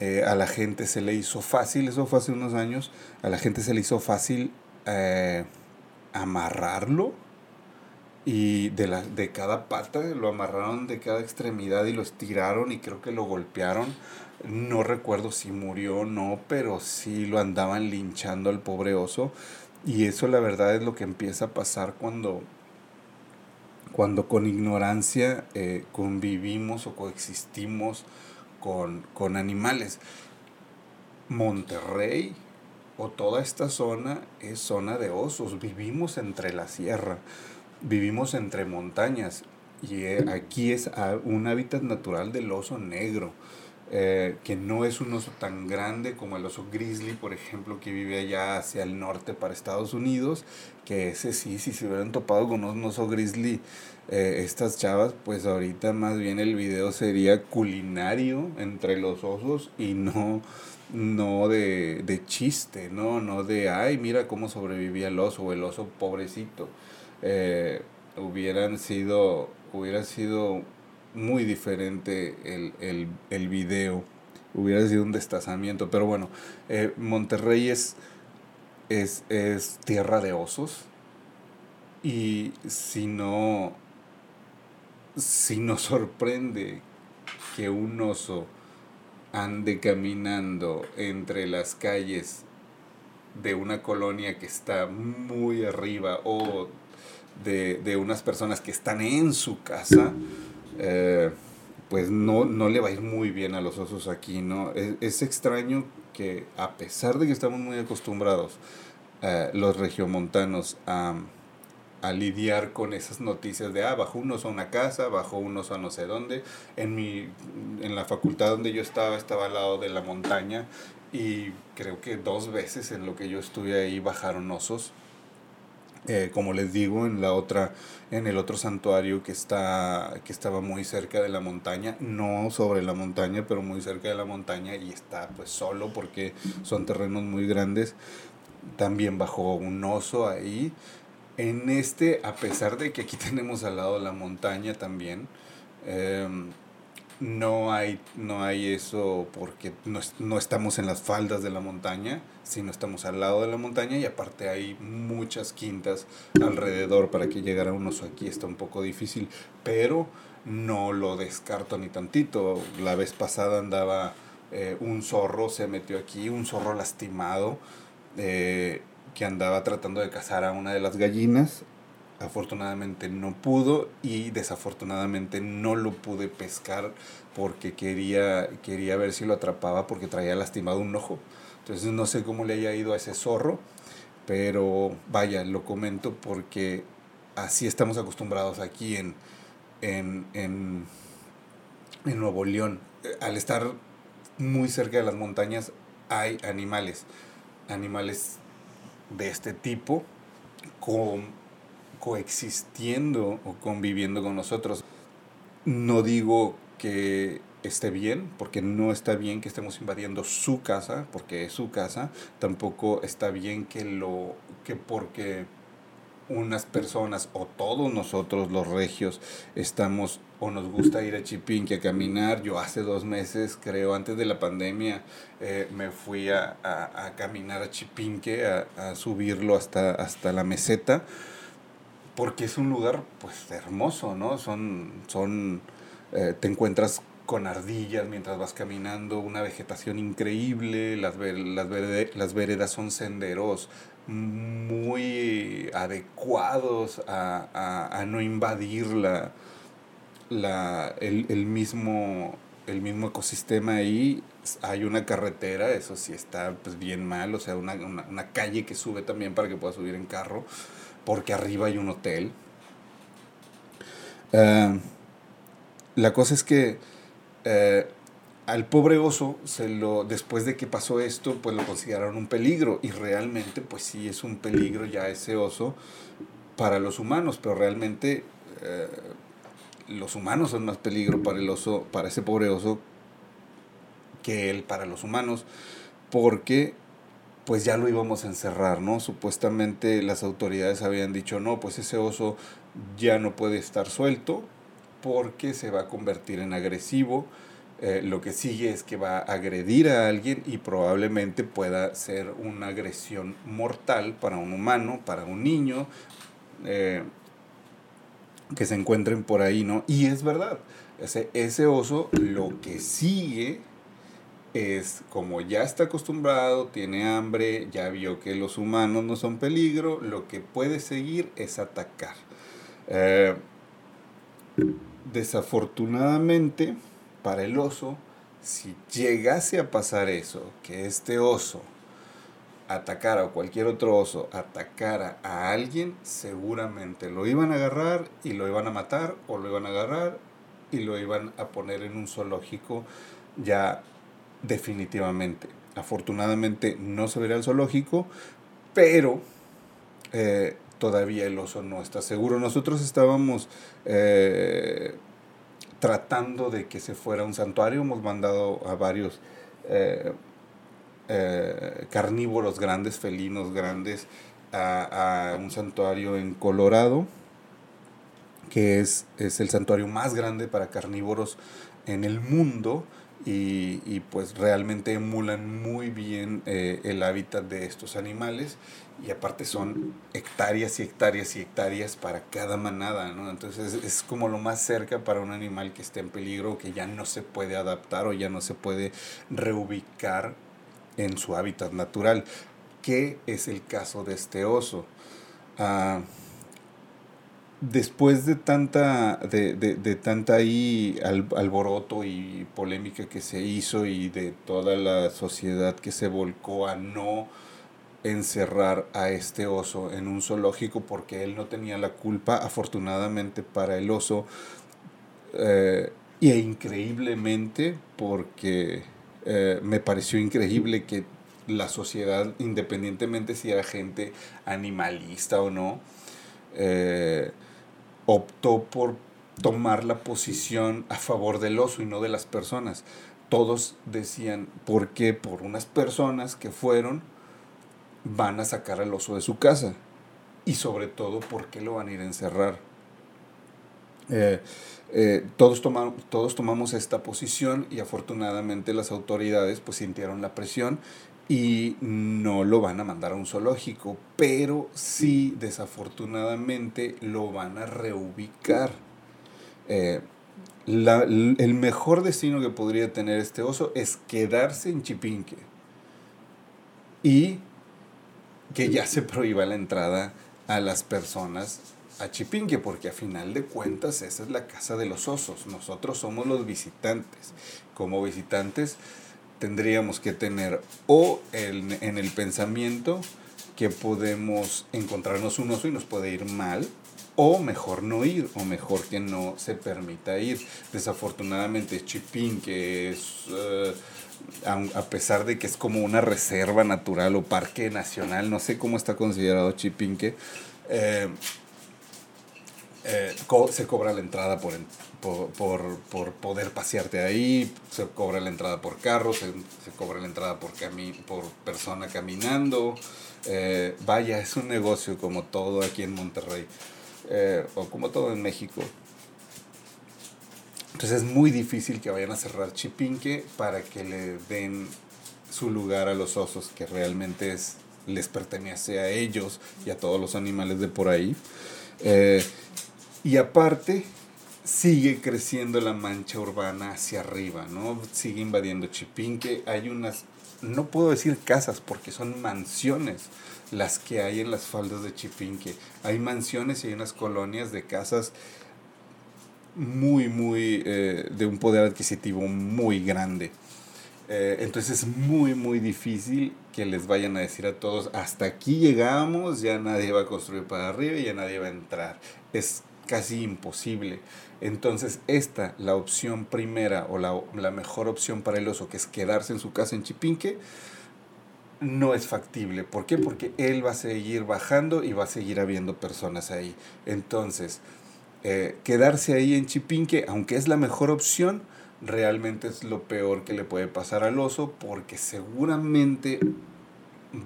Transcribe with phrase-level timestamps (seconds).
[0.00, 2.90] eh, a la gente se le hizo fácil, eso fue hace unos años,
[3.22, 4.52] a la gente se le hizo fácil
[4.86, 5.44] eh,
[6.12, 7.12] amarrarlo
[8.24, 12.78] y de, la, de cada pata lo amarraron de cada extremidad y lo estiraron y
[12.78, 13.94] creo que lo golpearon.
[14.44, 19.32] No recuerdo si murió o no, pero sí lo andaban linchando al pobre oso.
[19.86, 22.42] Y eso la verdad es lo que empieza a pasar cuando
[23.92, 28.04] cuando con ignorancia eh, convivimos o coexistimos
[28.60, 29.98] con, con animales.
[31.28, 32.34] Monterrey
[32.96, 37.18] o toda esta zona es zona de osos, vivimos entre la sierra,
[37.80, 39.44] vivimos entre montañas
[39.82, 40.90] y eh, aquí es
[41.24, 43.32] un hábitat natural del oso negro.
[43.90, 47.90] Eh, que no es un oso tan grande como el oso grizzly, por ejemplo, que
[47.90, 50.44] vive allá hacia el norte para Estados Unidos,
[50.84, 53.60] que ese sí, si se hubieran topado con un oso grizzly
[54.10, 59.94] eh, estas chavas, pues ahorita más bien el video sería culinario entre los osos y
[59.94, 60.42] no,
[60.92, 63.20] no de, de chiste, ¿no?
[63.22, 66.68] No de, ay, mira cómo sobrevivía el oso el oso pobrecito.
[67.22, 67.82] Eh,
[68.16, 70.62] hubieran sido, hubiera sido
[71.14, 74.04] muy diferente el, el, el video.
[74.54, 75.90] Hubiera sido un destazamiento.
[75.90, 76.28] Pero bueno,
[76.68, 77.96] eh, Monterrey es,
[78.88, 80.84] es, es tierra de osos.
[82.02, 83.72] Y si no,
[85.16, 86.80] si nos sorprende
[87.56, 88.46] que un oso
[89.32, 92.44] ande caminando entre las calles
[93.42, 96.68] de una colonia que está muy arriba o
[97.44, 100.12] de, unas personas que están en su casa,
[100.78, 101.30] eh,
[101.88, 104.72] pues no, no le va a ir muy bien a los osos aquí, ¿no?
[104.72, 108.58] Es, extraño que a pesar de que estamos muy acostumbrados
[109.22, 111.14] eh, los regiomontanos a,
[112.02, 115.56] a, lidiar con esas noticias de, ah, bajo un oso a una casa, bajo un
[115.56, 116.44] oso a no sé dónde,
[116.76, 117.28] en, mi,
[117.82, 120.66] en la facultad donde yo estaba, estaba al lado de la montaña
[121.12, 124.92] y creo que dos veces en lo que yo estuve ahí bajaron osos.
[126.06, 127.72] Eh, como les digo, en la otra,
[128.10, 132.82] en el otro santuario que está, que estaba muy cerca de la montaña, no sobre
[132.82, 137.24] la montaña, pero muy cerca de la montaña y está pues solo porque son terrenos
[137.24, 137.94] muy grandes.
[138.76, 140.72] También bajó un oso ahí.
[141.36, 145.28] En este, a pesar de que aquí tenemos al lado la montaña también,
[145.86, 146.50] em,
[147.20, 152.22] no hay, no hay eso porque no, no, estamos en las faldas de la montaña,
[152.44, 156.06] sino estamos al lado de la montaña y aparte hay muchas quintas
[156.40, 158.26] alrededor para que llegara un oso aquí.
[158.26, 159.28] Está un poco difícil,
[159.64, 160.06] pero
[160.44, 162.62] no lo descarto ni tantito.
[162.80, 164.14] La vez pasada andaba
[164.52, 167.58] eh, un zorro, se metió aquí, un zorro lastimado.
[168.16, 168.82] Eh,
[169.14, 171.64] que andaba tratando de cazar a una de las gallinas
[172.20, 176.92] afortunadamente no pudo y desafortunadamente no lo pude pescar
[177.34, 181.18] porque quería, quería ver si lo atrapaba porque traía lastimado un ojo.
[181.60, 183.60] Entonces no sé cómo le haya ido a ese zorro,
[184.26, 186.82] pero vaya, lo comento porque
[187.36, 189.14] así estamos acostumbrados aquí en,
[189.80, 190.86] en, en,
[192.04, 192.80] en Nuevo León.
[193.20, 193.72] Al estar
[194.38, 195.72] muy cerca de las montañas
[196.08, 197.04] hay animales,
[197.68, 198.38] animales
[199.16, 200.02] de este tipo
[200.80, 201.37] con
[202.08, 204.82] coexistiendo o conviviendo con nosotros.
[205.66, 211.44] No digo que esté bien, porque no está bien que estemos invadiendo su casa, porque
[211.44, 212.10] es su casa.
[212.38, 215.44] Tampoco está bien que lo que porque
[216.30, 219.20] unas personas o todos nosotros los regios
[219.54, 222.42] estamos o nos gusta ir a Chipinque a caminar.
[222.42, 225.02] Yo hace dos meses, creo, antes de la pandemia,
[225.42, 231.04] eh, me fui a, a, caminar a Chipinque, a, a subirlo hasta, hasta la meseta
[232.18, 234.38] porque es un lugar pues hermoso, ¿no?
[234.38, 235.60] Son, son,
[236.10, 241.68] eh, te encuentras con ardillas mientras vas caminando, una vegetación increíble, las, las,
[242.16, 243.70] las veredas son senderos
[244.08, 249.30] muy adecuados a, no invadir la,
[250.28, 252.34] la, el, mismo,
[252.66, 254.24] el mismo ecosistema ahí.
[254.62, 258.74] Hay una carretera, eso sí está pues, bien mal, o sea, una, una calle que
[258.74, 260.44] sube también para que puedas subir en carro
[261.08, 262.32] porque arriba hay un hotel.
[264.32, 264.78] Eh,
[265.94, 266.76] la cosa es que
[267.44, 267.88] eh,
[268.44, 272.78] al pobre oso, se lo, después de que pasó esto, pues lo consideraron un peligro.
[272.82, 275.74] Y realmente, pues sí es un peligro ya ese oso
[276.58, 278.22] para los humanos, pero realmente
[278.60, 278.88] eh,
[279.88, 282.80] los humanos son más peligro para el oso, para ese pobre oso,
[284.22, 285.46] que él para los humanos,
[286.10, 286.74] porque
[287.48, 289.00] pues ya lo íbamos a encerrar, ¿no?
[289.00, 292.36] Supuestamente las autoridades habían dicho, no, pues ese oso
[292.98, 294.42] ya no puede estar suelto
[295.02, 297.24] porque se va a convertir en agresivo.
[297.80, 302.34] Eh, lo que sigue es que va a agredir a alguien y probablemente pueda ser
[302.38, 305.86] una agresión mortal para un humano, para un niño,
[306.66, 307.02] eh,
[308.56, 309.84] que se encuentren por ahí, ¿no?
[309.86, 310.58] Y es verdad,
[311.00, 313.62] ese, ese oso lo que sigue
[314.54, 320.00] es como ya está acostumbrado, tiene hambre, ya vio que los humanos no son peligro,
[320.00, 322.14] lo que puede seguir es atacar.
[322.88, 323.36] Eh,
[325.12, 326.76] desafortunadamente,
[327.22, 327.96] para el oso,
[328.42, 331.62] si llegase a pasar eso, que este oso
[332.68, 338.46] atacara o cualquier otro oso atacara a alguien, seguramente lo iban a agarrar y lo
[338.46, 340.18] iban a matar o lo iban a agarrar
[340.70, 342.84] y lo iban a poner en un zoológico
[343.36, 343.82] ya
[344.42, 345.48] definitivamente.
[345.74, 348.06] Afortunadamente no se verá el zoológico,
[348.74, 349.20] pero
[350.12, 352.40] eh, todavía el oso no está seguro.
[352.40, 353.48] Nosotros estábamos
[353.84, 354.94] eh,
[355.80, 359.20] tratando de que se fuera a un santuario, hemos mandado a varios
[359.68, 360.12] eh,
[361.90, 364.06] carnívoros grandes, felinos grandes,
[364.52, 367.06] a, a, un santuario en Colorado,
[368.50, 371.38] que es, es el santuario más grande para carnívoros
[371.86, 372.84] en el mundo
[373.30, 378.56] y, pues realmente emulan muy bien eh, el hábitat de estos animales
[379.06, 383.28] y aparte son hectáreas y hectáreas y hectáreas para cada manada, ¿no?
[383.28, 386.86] Entonces es como lo más cerca para un animal que esté en peligro, que ya
[386.86, 388.92] no se puede adaptar o ya no se puede
[389.28, 390.34] reubicar
[390.96, 392.24] en su hábitat natural,
[392.80, 394.86] que es el caso de este oso.
[395.58, 396.00] Ah,
[397.60, 404.08] después de tanta, de, de, de tanta ahí alboroto y polémica que se hizo y
[404.08, 407.28] de toda la sociedad que se volcó a no
[408.04, 413.76] encerrar a este oso en un zoológico porque él no tenía la culpa, afortunadamente para
[413.76, 414.24] el oso,
[415.34, 418.82] eh, y increíblemente porque
[419.24, 421.04] eh, me pareció increíble que
[421.46, 424.12] la sociedad, independientemente si era gente
[424.44, 425.80] animalista o no,
[426.54, 427.30] eh,
[428.10, 428.96] optó por
[429.42, 432.82] tomar la posición a favor del oso y no de las personas.
[433.28, 435.12] Todos decían, ¿por qué?
[435.12, 437.02] Por unas personas que fueron,
[438.04, 439.74] van a sacar al oso de su casa.
[440.46, 442.58] Y sobre todo, ¿por qué lo van a ir a encerrar?
[444.08, 444.40] Eh,
[444.90, 445.60] eh, todos,
[446.08, 450.78] todos tomamos esta posición y afortunadamente las autoridades pues sintieron la presión
[451.28, 457.66] y no lo van a mandar a un zoológico, pero sí desafortunadamente lo van a
[457.66, 458.70] reubicar.
[459.68, 460.00] Eh,
[460.66, 465.36] el mejor destino que podría tener este oso es quedarse en Chipinque
[467.02, 467.38] y
[468.54, 470.12] que ya se prohíba la entrada
[470.46, 471.60] a las personas
[472.00, 475.46] a Chipinque, porque a final de cuentas esa es la casa de los osos.
[475.46, 477.32] Nosotros somos los visitantes.
[477.74, 478.76] Como visitantes
[479.38, 483.00] tendríamos que tener o en el pensamiento
[483.58, 486.64] que podemos encontrarnos un oso y nos puede ir mal,
[487.16, 490.38] o mejor no ir, o mejor que no se permita ir.
[490.72, 493.74] Desafortunadamente Chipín, que es, eh,
[494.46, 498.76] a, pesar de que es como una reserva natural o parque nacional, no sé cómo
[498.76, 500.14] está considerado Chipinque,
[500.68, 501.08] eh,
[502.90, 503.14] eh,
[503.50, 504.54] se cobra la entrada por,
[505.02, 509.30] por, por, poder pasearte ahí, se cobra la entrada por carro, se,
[509.76, 512.76] cobra la entrada por, cami por persona caminando.
[513.26, 516.46] Eh, vaya, es un negocio como todo aquí en Monterrey,
[517.10, 518.62] eh, o como todo en México.
[520.72, 524.66] Entonces es muy difícil que vayan a cerrar Chipinque para que le den
[525.30, 530.00] su lugar a los osos, que realmente es, les pertenece a ellos y a todos
[530.00, 531.14] los animales de por ahí.
[533.04, 533.84] Y aparte,
[534.48, 537.80] sigue creciendo la mancha urbana hacia arriba, ¿no?
[537.92, 539.42] Sigue invadiendo Chipinque.
[539.46, 540.04] Hay unas,
[540.40, 543.04] no puedo decir casas porque son mansiones
[543.50, 545.54] las que hay en las faldas de Chipinque.
[545.82, 548.12] Hay mansiones y hay unas colonias de casas
[549.54, 553.30] muy, muy, eh, de un poder adquisitivo muy grande.
[554.08, 558.58] Eh, entonces es muy, muy difícil que les vayan a decir a todos, hasta aquí
[558.58, 562.00] llegamos, ya nadie va a construir para arriba y ya nadie va a entrar.
[562.32, 564.00] Es casi imposible.
[564.40, 569.32] Entonces, esta, la opción primera o la, mejor opción para el oso, que es quedarse
[569.32, 570.38] en su casa en Chipinque,
[571.60, 572.64] no es factible.
[572.64, 572.98] ¿Por qué?
[572.98, 576.54] Porque él va a seguir bajando y va a seguir habiendo personas ahí.
[576.86, 577.60] Entonces,
[578.24, 581.42] eh, quedarse ahí en Chipinque, aunque es la mejor opción,
[581.82, 586.20] realmente es lo peor que le puede pasar al oso porque seguramente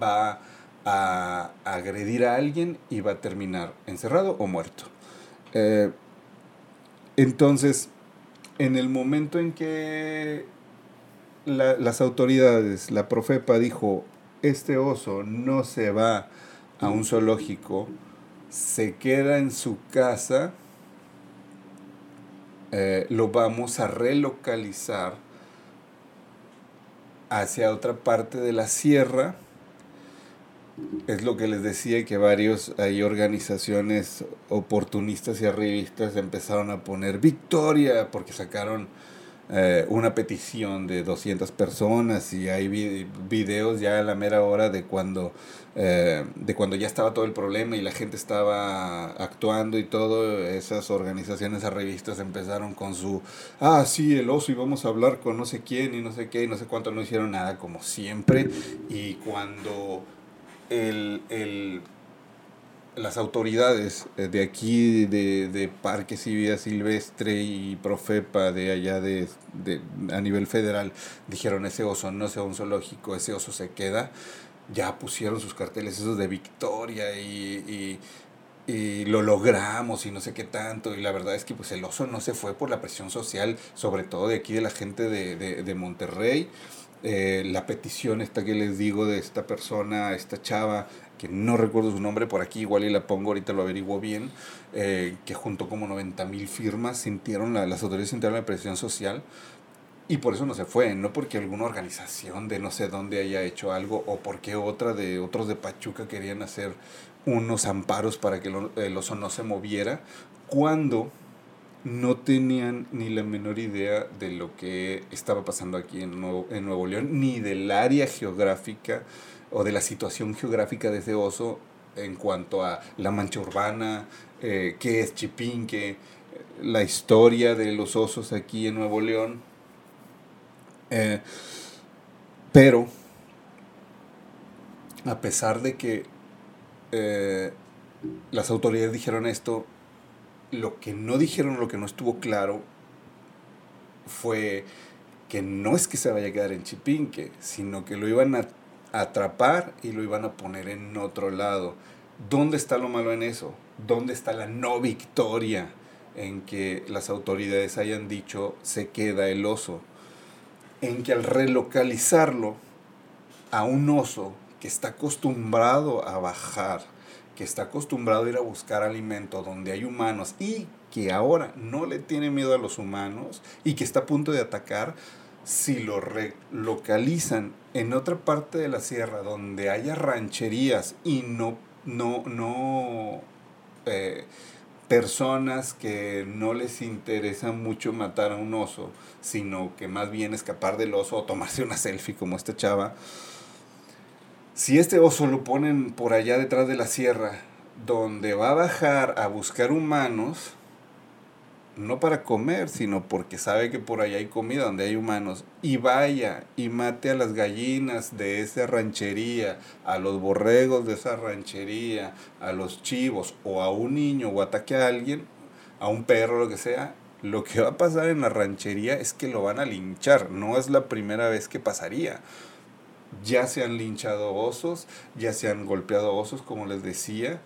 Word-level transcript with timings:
va 0.03 0.41
a 0.85 1.51
agredir 1.65 2.25
a 2.25 2.37
alguien 2.37 2.79
y 2.91 3.01
va 3.01 3.13
a 3.13 3.21
terminar 3.21 3.75
encerrado 3.87 4.37
o 4.39 4.47
muerto. 4.47 4.92
Eh, 5.55 5.91
entonces, 7.17 7.89
en 8.59 8.77
el 8.77 8.89
momento 8.89 9.39
en 9.39 9.53
que 9.53 10.47
las 11.45 12.01
autoridades, 12.01 12.91
la 12.91 13.09
Profepa 13.09 13.59
dijo, 13.59 14.05
este 14.43 14.77
oso 14.77 15.23
no 15.23 15.65
se 15.65 15.91
va 15.91 16.29
a 16.81 16.89
un 16.89 17.05
zoológico, 17.05 17.89
se 18.49 18.97
queda 18.97 19.39
en 19.39 19.51
su 19.51 19.79
casa, 19.91 20.53
eh, 22.71 23.07
lo 23.11 23.29
vamos 23.29 23.81
a 23.81 23.89
relocalizar 23.89 25.17
hacia 27.29 27.73
otra 27.73 27.95
parte 27.95 28.39
de 28.39 28.53
la 28.53 28.69
sierra 28.69 29.37
es 31.07 31.23
lo 31.23 31.37
que 31.37 31.49
les 31.49 31.63
decía 31.63 32.05
que 32.05 32.17
varios 32.17 32.75
hay 32.79 33.03
organizaciones 33.03 34.25
oportunistas 34.49 35.41
y 35.43 35.47
arribistas 35.47 36.17
empezaron 36.17 36.71
a 36.71 36.83
poner 36.83 37.19
victoria 37.19 38.11
porque 38.11 38.33
sacaron 38.33 38.89
eh, 39.51 39.85
una 39.89 40.15
petición 40.15 40.87
de 40.87 41.03
200 41.03 41.51
personas 41.53 42.33
y 42.33 42.49
hay 42.49 42.69
videos 42.69 43.81
ya 43.81 43.99
a 43.99 44.03
la 44.03 44.15
mera 44.15 44.43
hora 44.43 44.71
de 44.71 44.85
cuando 44.85 45.33
eh, 45.75 46.25
de 46.37 46.55
cuando 46.55 46.77
ya 46.77 46.87
estaba 46.87 47.13
todo 47.13 47.25
el 47.27 47.33
problema 47.33 47.77
y 47.77 47.83
la 47.83 47.93
gente 47.93 48.17
estaba 48.17 49.11
actuando 49.13 49.79
y 49.79 49.85
todo 49.85 50.39
esas 50.47 50.91
organizaciones 50.91 51.65
arribistas 51.65 52.19
empezaron 52.19 52.73
con 52.73 52.95
su 52.95 53.21
ah 53.61 53.85
sí 53.85 54.17
el 54.17 54.31
oso 54.31 54.53
y 54.53 54.55
vamos 54.55 54.87
a 54.87 54.89
hablar 54.89 55.19
con 55.21 55.37
no 55.37 55.45
sé 55.45 55.61
quién 55.61 55.95
y 55.95 56.01
no 56.01 56.13
sé 56.13 56.31
qué 56.31 56.45
y 56.45 56.47
no 56.47 56.57
sé 56.57 56.67
cuánto 56.67 56.91
no 56.91 57.03
hicieron 57.03 57.33
nada 57.33 57.59
como 57.59 57.83
siempre 57.83 58.49
y 58.89 59.15
cuando 59.15 60.03
el, 60.71 61.83
las 62.97 63.17
autoridades 63.17 64.07
eh, 64.17 64.29
de 64.29 64.43
aquí, 64.43 65.07
de, 65.07 65.49
de 65.49 65.69
Parques 65.69 66.27
y 66.27 66.35
Vida 66.35 66.59
Silvestre 66.59 67.43
y 67.43 67.77
Profepa 67.77 68.53
de 68.53 68.71
allá 68.73 69.01
de, 69.01 69.29
a 70.13 70.21
nivel 70.21 70.47
federal, 70.47 70.93
dijeron 71.29 71.67
ese 71.67 71.85
oso 71.85 72.11
no 72.13 72.29
sea 72.29 72.43
un 72.43 72.55
zoológico, 72.55 73.17
ese 73.17 73.33
oso 73.33 73.53
se 73.53 73.71
queda, 73.71 74.11
ya 74.73 74.99
pusieron 74.99 75.41
sus 75.41 75.55
carteles 75.55 75.99
esos 75.99 76.19
de 76.19 76.29
victoria 76.29 77.19
y, 77.19 77.99
y 78.67 79.05
lo 79.07 79.23
logramos 79.23 80.07
y 80.07 80.11
no 80.11 80.21
sé 80.21 80.35
qué 80.35 80.45
tanto. 80.45 80.95
Y 80.95 81.03
la 81.03 81.13
verdad 81.13 81.35
es 81.35 81.45
que 81.45 81.55
pues 81.55 81.73
el 81.73 81.85
oso 81.85 82.07
no 82.07 82.21
se 82.21 82.35
fue 82.35 82.55
por 82.55 82.71
la 82.71 82.81
presión 82.81 83.11
social, 83.11 83.57
sobre 83.75 84.05
todo 84.05 84.29
de 84.29 84.37
aquí 84.37 84.53
de 84.53 84.61
la 84.61 84.71
gente 84.71 85.09
de, 85.09 85.37
de, 85.37 85.63
de 85.63 85.75
Monterrey. 85.75 86.49
Eh, 87.03 87.43
la 87.47 87.67
petición 87.67 88.21
esta 88.21 88.45
que 88.45 88.55
les 88.55 88.79
digo 88.79 89.07
de 89.07 89.19
esta 89.19 89.47
persona, 89.47 90.13
esta 90.13 90.41
chava, 90.41 90.87
que 91.19 91.29
no 91.29 91.57
recuerdo 91.57 91.91
su 91.91 92.01
nombre 92.01 92.27
por 92.27 92.41
aquí, 92.43 92.61
igual 92.61 92.85
y 92.85 92.91
la 92.91 93.07
pongo, 93.07 93.31
ahorita 93.31 93.53
lo 93.53 93.63
averiguo 93.63 93.99
bien, 93.99 94.31
eh, 94.73 95.17
que 95.27 95.35
juntó 95.35 95.69
como 95.69 95.87
90 95.89 96.25
mil 96.27 96.47
firmas, 96.47 96.99
sintieron 96.99 97.55
la, 97.55 97.67
las 97.67 97.83
autoridades 97.83 98.11
sintieron 98.11 98.39
la 98.39 98.47
presión 98.47 98.77
social 98.77 99.23
y 100.09 100.19
por 100.19 100.35
eso 100.35 100.47
no 100.47 100.55
se 100.55 100.65
fue, 100.65 100.95
no 100.95 101.13
porque 101.13 101.39
alguna 101.39 101.65
organización 101.65 102.47
de 102.49 102.59
no 102.59 102.71
sé 102.71 102.89
dónde 102.89 103.21
haya 103.21 103.43
hecho 103.43 103.73
algo 103.73 104.05
o 104.07 104.19
porque 104.19 104.57
otra 104.57 104.93
de 104.93 105.19
otros 105.19 105.49
de 105.49 105.57
Pachuca 105.57 106.07
querían 106.07 106.43
hacer 106.43 106.75
unos 107.25 107.67
amparos 107.67 108.19
para 108.19 108.41
que 108.41 108.53
el 108.77 108.97
oso 108.97 109.15
no 109.15 109.31
se 109.31 109.43
moviera, 109.43 110.01
cuando 110.49 111.11
no 111.85 112.17
tenían 112.17 112.87
ni 112.93 113.09
la 113.09 113.23
menor 113.23 113.59
idea 113.59 114.07
de 114.19 114.31
lo 114.31 114.57
que 114.57 115.05
estaba 115.11 115.45
pasando 115.45 115.77
aquí 115.77 116.03
en 116.03 116.21
Nuevo, 116.21 116.47
en 116.51 116.65
Nuevo 116.67 116.87
León, 116.87 117.21
ni 117.21 117.41
del 117.41 117.71
área 117.71 118.07
geográfica 118.07 119.03
o 119.51 119.65
de 119.65 119.73
la 119.73 119.81
situación 119.81 120.35
geográfica 120.35 120.91
de 120.91 120.99
ese 120.99 121.15
oso 121.15 121.59
en 121.97 122.17
cuanto 122.17 122.65
a 122.65 122.81
la 122.97 123.11
mancha 123.11 123.41
urbana, 123.41 124.07
eh, 124.41 124.77
qué 124.79 125.01
es 125.01 125.15
Chipinque, 125.15 125.97
la 126.63 126.83
historia 126.83 127.55
de 127.55 127.73
los 127.73 127.97
osos 127.97 128.33
aquí 128.33 128.67
en 128.67 128.77
Nuevo 128.77 129.01
León. 129.01 129.43
Eh, 130.91 131.21
pero, 132.53 132.87
a 135.05 135.21
pesar 135.21 135.63
de 135.63 135.77
que 135.77 136.05
eh, 136.93 137.53
las 138.31 138.51
autoridades 138.51 138.93
dijeron 138.93 139.27
esto, 139.27 139.67
lo 140.53 140.79
que 140.79 140.93
no 140.93 141.19
dijeron, 141.19 141.59
lo 141.59 141.67
que 141.67 141.79
no 141.79 141.87
estuvo 141.87 142.21
claro, 142.21 142.61
fue 144.07 144.65
que 145.29 145.43
no 145.43 145.75
es 145.75 145.89
que 145.89 145.97
se 145.97 146.13
vaya 146.13 146.29
a 146.29 146.33
quedar 146.33 146.53
en 146.53 146.63
Chipinque, 146.63 147.33
sino 147.41 147.85
que 147.85 147.97
lo 147.97 148.07
iban 148.07 148.37
a 148.37 148.47
atrapar 148.93 149.73
y 149.83 149.93
lo 149.93 150.03
iban 150.03 150.25
a 150.25 150.33
poner 150.33 150.69
en 150.69 150.97
otro 150.99 151.31
lado. 151.31 151.75
¿Dónde 152.29 152.59
está 152.59 152.77
lo 152.77 152.91
malo 152.91 153.13
en 153.13 153.23
eso? 153.23 153.55
¿Dónde 153.87 154.13
está 154.13 154.35
la 154.35 154.47
no 154.47 154.81
victoria 154.81 155.71
en 156.15 156.43
que 156.43 156.85
las 156.89 157.09
autoridades 157.09 157.79
hayan 157.79 158.09
dicho 158.09 158.55
se 158.63 158.91
queda 158.91 159.29
el 159.29 159.47
oso? 159.47 159.81
En 160.83 161.03
que 161.03 161.15
al 161.15 161.25
relocalizarlo 161.25 162.57
a 163.51 163.65
un 163.65 163.89
oso 163.89 164.35
que 164.61 164.69
está 164.69 164.89
acostumbrado 164.89 166.07
a 166.07 166.19
bajar, 166.19 166.83
que 167.37 167.45
está 167.45 167.63
acostumbrado 167.63 168.25
a 168.25 168.29
ir 168.29 168.37
a 168.37 168.41
buscar 168.41 168.83
alimento 168.83 169.43
donde 169.43 169.73
hay 169.73 169.85
humanos 169.85 170.35
y 170.39 170.67
que 170.91 171.13
ahora 171.13 171.53
no 171.57 171.87
le 171.87 171.99
tiene 171.99 172.31
miedo 172.31 172.55
a 172.55 172.59
los 172.59 172.79
humanos 172.79 173.43
y 173.65 173.75
que 173.75 173.85
está 173.85 174.01
a 174.01 174.07
punto 174.07 174.33
de 174.33 174.41
atacar, 174.41 174.95
si 175.45 175.81
lo 175.81 176.01
relocalizan 176.01 177.53
en 177.75 177.93
otra 177.95 178.17
parte 178.17 178.59
de 178.59 178.69
la 178.69 178.81
sierra 178.81 179.23
donde 179.23 179.71
haya 179.71 179.95
rancherías 179.95 180.95
y 181.05 181.23
no, 181.23 181.57
no, 181.85 182.23
no 182.27 183.23
eh, 183.87 184.25
personas 184.89 185.73
que 185.73 186.25
no 186.29 186.53
les 186.53 186.83
interesa 186.83 187.51
mucho 187.51 187.93
matar 187.93 188.33
a 188.33 188.37
un 188.37 188.53
oso, 188.55 188.91
sino 189.23 189.75
que 189.77 189.89
más 189.89 190.11
bien 190.11 190.35
escapar 190.35 190.77
del 190.77 190.95
oso 190.95 191.17
o 191.17 191.25
tomarse 191.25 191.63
una 191.63 191.77
selfie 191.79 192.15
como 192.15 192.37
esta 192.37 192.55
chava, 192.55 192.95
si 194.55 194.79
este 194.79 194.99
oso 194.99 195.27
lo 195.27 195.45
ponen 195.45 195.93
por 195.93 196.13
allá 196.13 196.37
detrás 196.37 196.69
de 196.69 196.77
la 196.77 196.87
sierra, 196.87 197.41
donde 197.87 198.35
va 198.35 198.51
a 198.51 198.55
bajar 198.55 199.15
a 199.17 199.27
buscar 199.27 199.73
humanos, 199.73 200.53
no 201.75 202.01
para 202.01 202.23
comer, 202.23 202.69
sino 202.69 203.09
porque 203.09 203.39
sabe 203.39 203.71
que 203.71 203.79
por 203.79 204.03
allá 204.03 204.19
hay 204.19 204.27
comida 204.27 204.65
donde 204.65 204.85
hay 204.85 204.95
humanos, 204.95 205.47
y 205.63 205.79
vaya 205.79 206.45
y 206.55 206.69
mate 206.69 207.09
a 207.11 207.15
las 207.15 207.33
gallinas 207.33 208.19
de 208.19 208.43
esa 208.43 208.67
ranchería, 208.67 209.59
a 209.87 209.99
los 209.99 210.21
borregos 210.21 210.87
de 210.87 210.95
esa 210.95 211.17
ranchería, 211.17 212.13
a 212.39 212.53
los 212.53 212.83
chivos, 212.83 213.35
o 213.45 213.63
a 213.63 213.71
un 213.71 213.95
niño, 213.95 214.29
o 214.29 214.43
ataque 214.43 214.77
a 214.77 214.87
alguien, 214.87 215.25
a 215.81 215.89
un 215.89 216.05
perro, 216.05 216.39
lo 216.39 216.51
que 216.51 216.59
sea, 216.59 216.95
lo 217.23 217.43
que 217.43 217.63
va 217.63 217.71
a 217.71 217.77
pasar 217.79 218.11
en 218.11 218.21
la 218.21 218.29
ranchería 218.29 218.95
es 219.01 219.15
que 219.15 219.29
lo 219.29 219.43
van 219.43 219.61
a 219.61 219.65
linchar, 219.65 220.31
no 220.31 220.59
es 220.59 220.69
la 220.69 220.91
primera 220.91 221.31
vez 221.31 221.49
que 221.49 221.59
pasaría 221.59 222.21
ya 223.25 223.47
se 223.47 223.63
han 223.63 223.77
linchado 223.77 224.35
osos, 224.35 224.87
ya 225.17 225.33
se 225.33 225.51
han 225.51 225.67
golpeado 225.67 226.15
osos, 226.15 226.43
como 226.43 226.67
les 226.67 226.83
decía, 226.83 227.41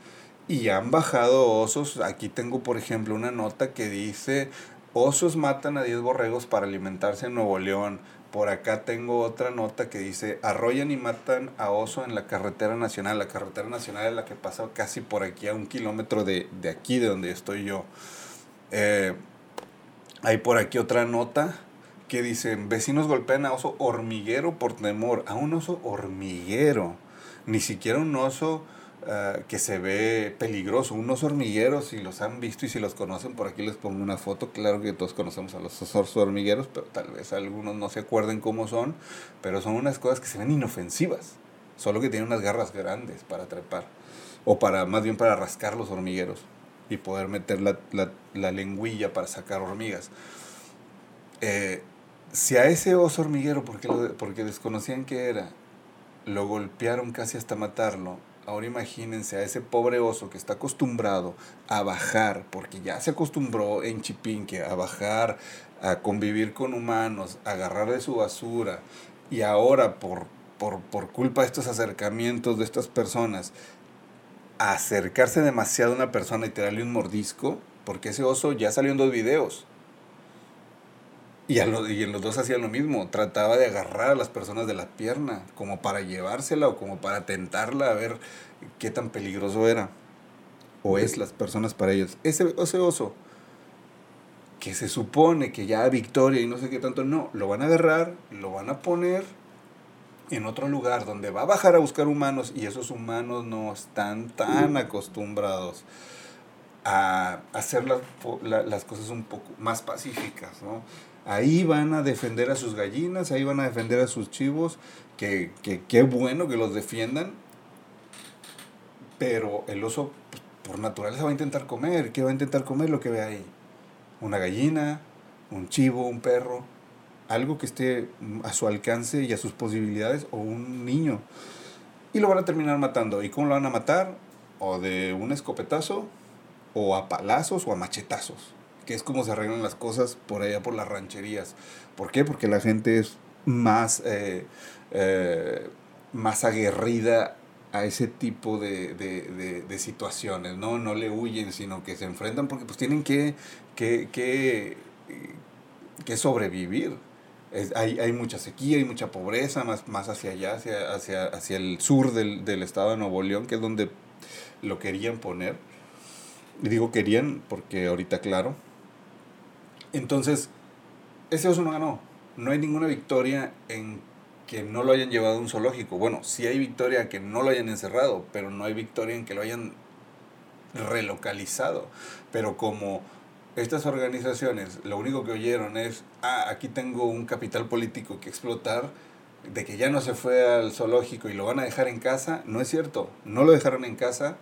y 0.49 0.69
han 0.69 0.91
bajado 0.91 1.51
osos. 1.51 2.01
Aquí 2.01 2.29
tengo, 2.29 2.61
por 2.63 2.77
ejemplo, 2.77 3.15
una 3.15 3.31
nota 3.31 3.73
que 3.73 3.89
dice, 3.89 4.51
osos 4.93 5.37
matan 5.37 5.77
a 5.79 5.83
10 5.83 6.01
borregos 6.01 6.47
para 6.47 6.67
alimentarse 6.67 7.27
en 7.27 7.35
Nuevo 7.35 7.59
León. 7.59 8.01
Por 8.31 8.49
acá 8.49 8.85
tengo 8.85 9.21
otra 9.21 9.51
nota 9.51 9.89
que 9.89 9.99
dice, 9.99 10.39
arrollan 10.43 10.91
y 10.91 10.97
matan 10.97 11.51
a 11.59 11.71
oso 11.71 12.05
en 12.05 12.15
la 12.15 12.27
carretera 12.27 12.77
nacional. 12.77 13.19
La 13.19 13.29
carretera 13.29 13.69
nacional 13.69 14.07
es 14.07 14.13
la 14.13 14.25
que 14.25 14.35
pasa 14.35 14.69
casi 14.75 15.01
por 15.01 15.23
aquí 15.23 15.49
a 15.49 15.55
un 15.55 15.67
kilómetro 15.67 16.25
de, 16.25 16.49
aquí, 16.71 16.99
de 16.99 17.07
donde 17.07 17.31
estoy 17.31 17.65
yo. 17.65 17.85
Eh, 18.73 19.15
hay 20.23 20.39
por 20.39 20.59
aquí 20.59 20.79
otra 20.79 21.05
nota 21.05 21.55
que 22.09 22.23
dicen, 22.23 22.69
vecinos 22.69 23.09
golpean 23.09 23.47
a 23.47 23.53
oso 23.53 23.75
hormiguero 23.79 24.59
por 24.59 24.75
temor, 24.75 25.25
a 25.27 25.35
un 25.35 25.55
oso 25.55 25.81
hormiguero, 25.83 26.95
ni 27.47 27.61
siquiera 27.61 27.99
un 27.99 28.15
oso 28.15 28.63
ah, 29.07 29.39
que 29.49 29.59
se 29.59 29.79
ve 29.79 30.35
peligroso, 30.39 30.95
un 30.95 31.11
oso 31.11 31.27
hormiguero, 31.27 31.83
si 31.83 31.99
los 31.99 32.21
han 32.21 32.41
visto 32.41 32.67
y 32.67 32.69
si 32.69 32.79
los 32.79 32.95
conocen, 32.95 33.35
por 33.35 33.49
aquí 33.49 33.67
les 33.67 33.77
pongo 33.77 34.03
una 34.03 34.19
foto, 34.19 34.51
claro 34.53 34.81
que 34.81 34.93
todos 34.93 35.15
conocemos 35.15 35.55
a 35.55 35.61
los 35.61 35.81
osos 35.83 36.17
hormigueros, 36.17 36.69
pero 36.73 36.87
tal 36.87 37.09
vez 37.11 37.33
algunos 37.33 37.75
no 37.75 37.89
se 37.89 38.01
acuerden 38.01 38.41
cómo 38.41 38.69
son, 38.69 38.95
pero 39.43 39.61
son 39.61 39.75
unas 39.75 39.99
cosas 39.99 40.21
que 40.21 40.27
se 40.27 40.39
ven 40.39 40.53
inofensivas, 40.53 41.35
solo 41.77 42.01
que 42.01 42.09
tienen 42.09 42.29
unas 42.29 42.41
garras 42.41 42.73
grandes 42.73 43.25
para 43.25 43.47
trepar, 43.47 43.85
o 44.45 44.61
para, 44.61 44.87
más 44.87 45.03
bien 45.03 45.17
para 45.17 45.35
rascar 45.35 45.77
los 45.77 45.91
hormigueros 45.91 46.45
y 46.89 46.99
poder 46.99 47.27
meter 47.27 47.61
la, 47.61 47.81
la, 47.91 48.13
la 48.33 48.53
lengüilla 48.53 49.13
para 49.13 49.27
sacar 49.27 49.61
hormigas. 49.61 50.11
Eh, 51.41 51.83
si 52.33 52.57
a 52.57 52.67
ese 52.67 52.95
oso 52.95 53.23
hormiguero, 53.23 53.65
porque, 53.65 53.89
porque 54.19 54.45
desconocían 54.45 55.05
que 55.05 55.29
era, 55.29 55.51
lo 56.25 56.47
golpearon 56.47 57.13
casi 57.13 57.39
hasta 57.39 57.57
matarlo, 57.57 58.19
ahora 58.47 58.67
imagínense 58.67 59.37
a 59.37 59.43
ese 59.43 59.61
pobre 59.61 59.99
oso 60.01 60.31
que 60.31 60.39
está 60.39 60.55
acostumbrado 60.55 61.35
a 61.69 61.83
bajar, 61.83 62.45
porque 62.51 62.81
ya 62.81 63.01
se 63.01 63.11
acostumbró 63.11 63.83
en 63.83 64.03
Chipinque 64.03 64.63
a 64.63 64.75
bajar, 64.75 65.39
a 65.83 66.01
convivir 66.01 66.53
con 66.53 66.75
humanos, 66.75 67.39
a 67.45 67.53
agarrar 67.53 67.91
de 67.91 68.01
su 68.01 68.17
basura, 68.17 68.81
y 69.31 69.43
ahora 69.43 69.99
por, 69.99 70.27
por, 70.59 70.81
por 70.81 71.11
culpa 71.11 71.43
de 71.43 71.47
estos 71.47 71.67
acercamientos 71.67 72.59
de 72.59 72.65
estas 72.65 72.89
personas, 72.89 73.53
acercarse 74.59 75.43
demasiado 75.43 75.93
a 75.93 75.97
una 75.97 76.13
persona 76.13 76.47
y 76.47 76.51
tirarle 76.51 76.83
un 76.83 76.93
mordisco, 76.93 77.59
porque 77.85 78.11
ese 78.11 78.25
oso 78.25 78.53
ya 78.53 78.73
salió 78.73 78.91
en 78.91 78.99
dos 78.99 79.13
videos 79.13 79.67
y, 81.49 81.61
a 81.61 81.67
y 81.67 82.03
en 82.03 82.13
los 82.13 82.23
dos 82.23 82.39
hacían 82.39 82.63
lo 82.63 82.69
mismo, 82.69 83.09
trataba 83.09 83.57
de 83.57 83.67
agarrar 83.67 84.11
a 84.11 84.15
las 84.15 84.29
personas 84.29 84.67
de 84.67 84.75
la 84.75 84.89
pierna, 84.89 85.43
como 85.55 85.81
para 85.81 86.01
llevársela 86.01 86.69
o 86.69 86.77
como 86.77 87.01
para 87.01 87.25
tentarla 87.25 87.91
a 87.91 87.95
ver 87.95 88.19
qué 88.79 88.91
tan 88.91 89.11
peligroso 89.11 89.69
era. 89.69 89.91
O 90.83 90.99
es 90.99 91.17
las 91.17 91.33
personas 91.33 91.75
para 91.75 91.93
ellos. 91.93 92.17
Ese, 92.25 92.55
ese 92.59 92.79
oso, 92.79 93.15
que 94.61 94.75
se 94.75 94.89
supone 94.89 95.53
que 95.53 95.67
ya 95.67 95.89
victoria 95.89 96.41
y 96.41 96.47
no 96.47 96.59
sé 96.59 96.69
qué 96.69 96.81
tanto, 96.81 97.05
no, 97.05 97.31
lo 97.33 97.49
van 97.49 97.63
a 97.63 97.67
agarrar, 97.67 98.15
lo 98.33 98.53
van 98.53 98.69
a 98.69 98.81
poner 98.81 99.25
en 100.31 100.47
otro 100.47 100.69
lugar 100.69 101.05
donde 101.05 101.31
va 101.31 101.43
a 101.43 101.45
bajar 101.45 101.77
a 101.77 101.79
buscar 101.79 102.09
humanos 102.09 102.53
y 102.57 102.67
esos 102.67 102.91
humanos 102.91 103.45
no 103.45 103.73
están 103.73 104.29
tan 104.31 104.77
acostumbrados 104.77 105.85
a 106.85 107.41
hacer 107.53 107.85
las, 107.87 108.01
las 108.43 108.85
cosas 108.85 109.11
un 109.11 109.25
poco 109.25 109.47
más 109.59 109.83
pacíficas, 109.83 110.63
¿no? 110.63 110.83
Ahí 111.27 111.65
van 111.65 111.93
a 111.93 112.03
defender 112.03 112.51
a 112.51 112.57
sus 112.57 112.77
gallinas, 112.77 113.33
ahí 113.33 113.43
van 113.43 113.59
a 113.59 113.65
defender 113.65 113.99
a 113.99 114.07
sus 114.07 114.31
chivos, 114.31 114.79
que 115.17 115.51
qué 115.89 116.03
bueno 116.03 116.47
que 116.47 116.57
los 116.57 116.73
defiendan, 116.73 117.33
pero 119.19 119.65
el 119.67 119.83
oso 119.83 120.13
pues, 120.31 120.43
por 120.63 120.79
naturaleza 120.79 121.25
va 121.25 121.31
a 121.31 121.33
intentar 121.33 121.67
comer. 121.67 122.13
¿Qué 122.13 122.23
va 122.23 122.31
a 122.31 122.33
intentar 122.33 122.65
comer 122.65 122.91
lo 122.91 123.01
que 123.01 123.09
ve 123.09 123.23
ahí? 123.23 123.45
Una 124.21 124.39
gallina, 124.39 125.01
un 125.51 125.69
chivo, 125.69 126.07
un 126.07 126.21
perro, 126.21 126.65
algo 127.29 127.59
que 127.59 127.67
esté 127.67 128.09
a 128.45 128.53
su 128.53 128.69
alcance 128.69 129.25
y 129.25 129.33
a 129.33 129.37
sus 129.37 129.51
posibilidades, 129.51 130.29
o 130.31 130.37
un 130.37 130.85
niño. 130.85 131.21
Y 132.13 132.21
lo 132.21 132.29
van 132.29 132.39
a 132.39 132.45
terminar 132.45 132.79
matando. 132.79 133.23
¿Y 133.25 133.31
cómo 133.31 133.49
lo 133.49 133.55
van 133.55 133.67
a 133.67 133.71
matar? 133.71 134.17
O 134.61 134.79
de 134.79 135.13
un 135.13 135.33
escopetazo, 135.33 136.07
o 136.73 136.95
a 136.95 137.09
palazos, 137.09 137.67
o 137.67 137.73
a 137.73 137.77
machetazos 137.77 138.55
que 138.87 138.95
es 138.95 139.03
como 139.03 139.25
se 139.25 139.33
arreglan 139.33 139.63
las 139.63 139.75
cosas 139.75 140.17
por 140.27 140.43
allá 140.43 140.63
por 140.63 140.75
las 140.75 140.89
rancherías. 140.89 141.55
¿Por 141.97 142.11
qué? 142.11 142.25
Porque 142.25 142.49
la 142.49 142.61
gente 142.61 142.99
es 142.99 143.17
más, 143.45 144.03
eh, 144.05 144.47
eh, 144.93 145.69
más 146.13 146.45
aguerrida 146.45 147.37
a 147.73 147.85
ese 147.85 148.07
tipo 148.07 148.59
de, 148.59 148.95
de, 148.95 149.63
de, 149.63 149.79
situaciones, 149.79 150.57
¿no? 150.57 150.79
No 150.79 150.95
le 150.95 151.11
huyen, 151.11 151.53
sino 151.53 151.83
que 151.85 151.97
se 151.97 152.05
enfrentan 152.05 152.49
porque 152.49 152.65
pues 152.65 152.79
tienen 152.79 153.03
que, 153.03 153.35
que, 153.75 154.09
que, 154.11 154.77
que 156.05 156.17
sobrevivir. 156.17 156.97
Hay, 157.75 157.99
hay, 157.99 158.13
mucha 158.13 158.39
sequía, 158.39 158.79
hay 158.79 158.85
mucha 158.85 159.11
pobreza, 159.11 159.65
más, 159.65 159.89
más 159.89 160.09
hacia 160.09 160.33
allá, 160.33 160.55
hacia, 160.55 160.95
hacia, 160.95 161.25
hacia 161.27 161.57
el 161.57 161.81
sur 161.81 162.13
del, 162.13 162.45
del, 162.45 162.63
estado 162.63 162.91
de 162.91 162.97
Nuevo 162.99 163.23
León, 163.23 163.47
que 163.47 163.55
es 163.55 163.61
donde 163.61 163.91
lo 164.63 164.79
querían 164.79 165.19
poner. 165.19 165.57
Y 166.63 166.69
digo 166.69 166.93
querían 166.93 167.43
porque 167.49 167.87
ahorita 167.87 168.21
claro. 168.21 168.55
Entonces, 169.97 170.51
ese 171.31 171.49
oso 171.49 171.63
no 171.63 171.71
ganó. 171.71 172.01
No 172.37 172.51
hay 172.51 172.59
ninguna 172.59 172.87
victoria 172.87 173.53
en 173.69 174.01
que 174.47 174.63
no 174.63 174.85
lo 174.85 174.93
hayan 174.93 175.11
llevado 175.11 175.37
a 175.37 175.41
un 175.41 175.49
zoológico. 175.49 175.97
Bueno, 175.97 176.23
sí 176.23 176.47
hay 176.47 176.59
victoria 176.59 177.09
que 177.09 177.19
no 177.19 177.43
lo 177.43 177.49
hayan 177.49 177.69
encerrado, 177.69 178.25
pero 178.33 178.51
no 178.51 178.65
hay 178.65 178.75
victoria 178.75 179.17
en 179.17 179.25
que 179.25 179.35
lo 179.35 179.41
hayan 179.41 179.73
relocalizado. 180.75 181.87
Pero 182.31 182.59
como 182.59 183.01
estas 183.57 183.87
organizaciones 183.87 184.81
lo 184.85 184.99
único 184.99 185.25
que 185.25 185.33
oyeron 185.33 185.79
es, 185.79 186.05
ah, 186.21 186.45
aquí 186.51 186.69
tengo 186.69 187.05
un 187.05 187.25
capital 187.25 187.67
político 187.67 188.21
que 188.21 188.29
explotar, 188.29 188.91
de 189.53 189.65
que 189.65 189.79
ya 189.79 189.89
no 189.89 190.03
se 190.03 190.13
fue 190.13 190.47
al 190.47 190.73
zoológico 190.73 191.31
y 191.31 191.33
lo 191.33 191.47
van 191.47 191.61
a 191.61 191.65
dejar 191.65 191.89
en 191.89 192.01
casa, 192.01 192.43
no 192.45 192.61
es 192.61 192.69
cierto. 192.69 193.09
No 193.25 193.45
lo 193.45 193.53
dejaron 193.53 193.87
en 193.87 193.97
casa 193.97 194.37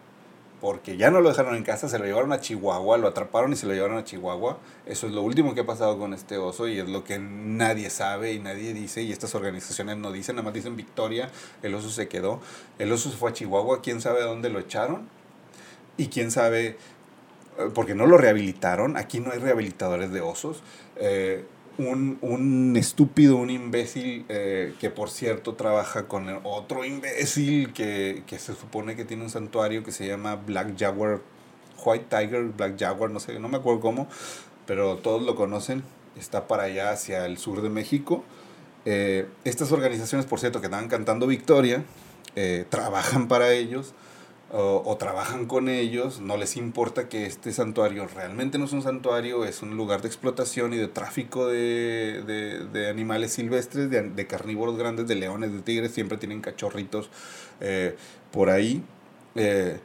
porque 0.64 0.96
ya 0.96 1.10
no 1.10 1.20
lo 1.20 1.28
dejaron 1.28 1.56
en 1.56 1.62
casa, 1.62 1.90
se 1.90 1.98
lo 1.98 2.06
llevaron 2.06 2.32
a 2.32 2.40
Chihuahua, 2.40 2.96
lo 2.96 3.06
atraparon 3.06 3.52
y 3.52 3.56
se 3.56 3.66
lo 3.66 3.74
llevaron 3.74 3.98
a 3.98 4.04
Chihuahua. 4.04 4.56
Eso 4.86 5.06
es 5.06 5.12
lo 5.12 5.20
último 5.20 5.54
que 5.54 5.60
ha 5.60 5.66
pasado 5.66 5.98
con 5.98 6.14
este 6.14 6.38
oso 6.38 6.68
y 6.68 6.78
es 6.78 6.88
lo 6.88 7.04
que 7.04 7.18
nadie 7.18 7.90
sabe 7.90 8.32
y 8.32 8.38
nadie 8.38 8.72
dice 8.72 9.02
y 9.02 9.12
estas 9.12 9.34
organizaciones 9.34 9.98
no 9.98 10.10
dicen, 10.10 10.36
nada 10.36 10.46
más 10.46 10.54
dicen 10.54 10.74
Victoria, 10.74 11.30
el 11.62 11.74
oso 11.74 11.90
se 11.90 12.08
quedó, 12.08 12.40
el 12.78 12.90
oso 12.92 13.10
se 13.10 13.16
fue 13.18 13.28
a 13.28 13.32
Chihuahua, 13.34 13.82
quién 13.82 14.00
sabe 14.00 14.22
dónde 14.22 14.48
lo 14.48 14.58
echaron 14.58 15.06
y 15.98 16.06
quién 16.06 16.30
sabe, 16.30 16.68
eh, 16.68 16.78
porque 17.74 17.94
no 17.94 18.06
lo 18.06 18.16
rehabilitaron, 18.16 18.96
aquí 18.96 19.20
no 19.20 19.32
hay 19.32 19.40
rehabilitadores 19.40 20.12
de 20.12 20.22
osos. 20.22 20.62
Eh, 20.96 21.44
un, 21.78 22.18
un, 22.20 22.76
estúpido, 22.76 23.36
un 23.36 23.50
imbécil 23.50 24.24
eh, 24.28 24.74
que 24.78 24.90
por 24.90 25.10
cierto 25.10 25.54
trabaja 25.54 26.06
con 26.06 26.28
otro 26.44 26.84
imbécil 26.84 27.72
que, 27.72 28.22
que, 28.26 28.38
se 28.38 28.54
supone 28.54 28.96
que 28.96 29.04
tiene 29.04 29.24
un 29.24 29.30
santuario 29.30 29.82
que 29.82 29.92
se 29.92 30.06
llama 30.06 30.36
Black 30.36 30.78
Jaguar, 30.78 31.20
White 31.84 32.06
Tiger, 32.08 32.44
Black 32.44 32.78
Jaguar, 32.78 33.10
no 33.10 33.20
sé, 33.20 33.38
no 33.38 33.48
me 33.48 33.58
acuerdo 33.58 33.80
cómo, 33.80 34.08
pero 34.66 34.96
todos 34.98 35.22
lo 35.22 35.34
conocen, 35.34 35.82
está 36.18 36.46
para 36.46 36.64
allá 36.64 36.90
hacia 36.90 37.26
el 37.26 37.38
sur 37.38 37.62
de 37.62 37.68
México. 37.68 38.24
Eh, 38.84 39.26
estas 39.44 39.72
organizaciones, 39.72 40.26
por 40.26 40.40
cierto, 40.40 40.60
que 40.60 40.66
estaban 40.66 40.88
cantando 40.88 41.26
Victoria, 41.26 41.84
eh, 42.36 42.66
trabajan 42.68 43.28
para 43.28 43.52
ellos 43.52 43.94
o, 44.56 44.82
o, 44.86 44.96
trabajan 44.96 45.46
con 45.46 45.68
ellos, 45.68 46.20
no 46.20 46.36
les 46.36 46.56
importa 46.56 47.08
que 47.08 47.26
este 47.26 47.52
santuario 47.52 48.06
realmente 48.06 48.56
no 48.56 48.66
es 48.66 48.72
un 48.72 48.82
santuario, 48.82 49.44
es 49.44 49.62
un 49.62 49.76
lugar 49.76 50.00
de 50.00 50.06
explotación 50.06 50.72
y 50.72 50.76
de 50.76 50.86
tráfico 50.86 51.48
de, 51.48 52.22
de, 52.72 52.88
animales 52.88 53.32
silvestres, 53.32 53.90
de, 53.90 54.10
de, 54.10 54.26
carnívoros 54.28 54.78
grandes, 54.78 55.08
de 55.08 55.16
leones, 55.16 55.52
de 55.52 55.60
tigres, 55.60 55.90
siempre 55.90 56.18
tienen 56.18 56.40
cachorritos 56.40 57.10
eh, 57.60 57.96
por 58.30 58.48
ahí. 58.48 58.84
Eh, 59.34 59.80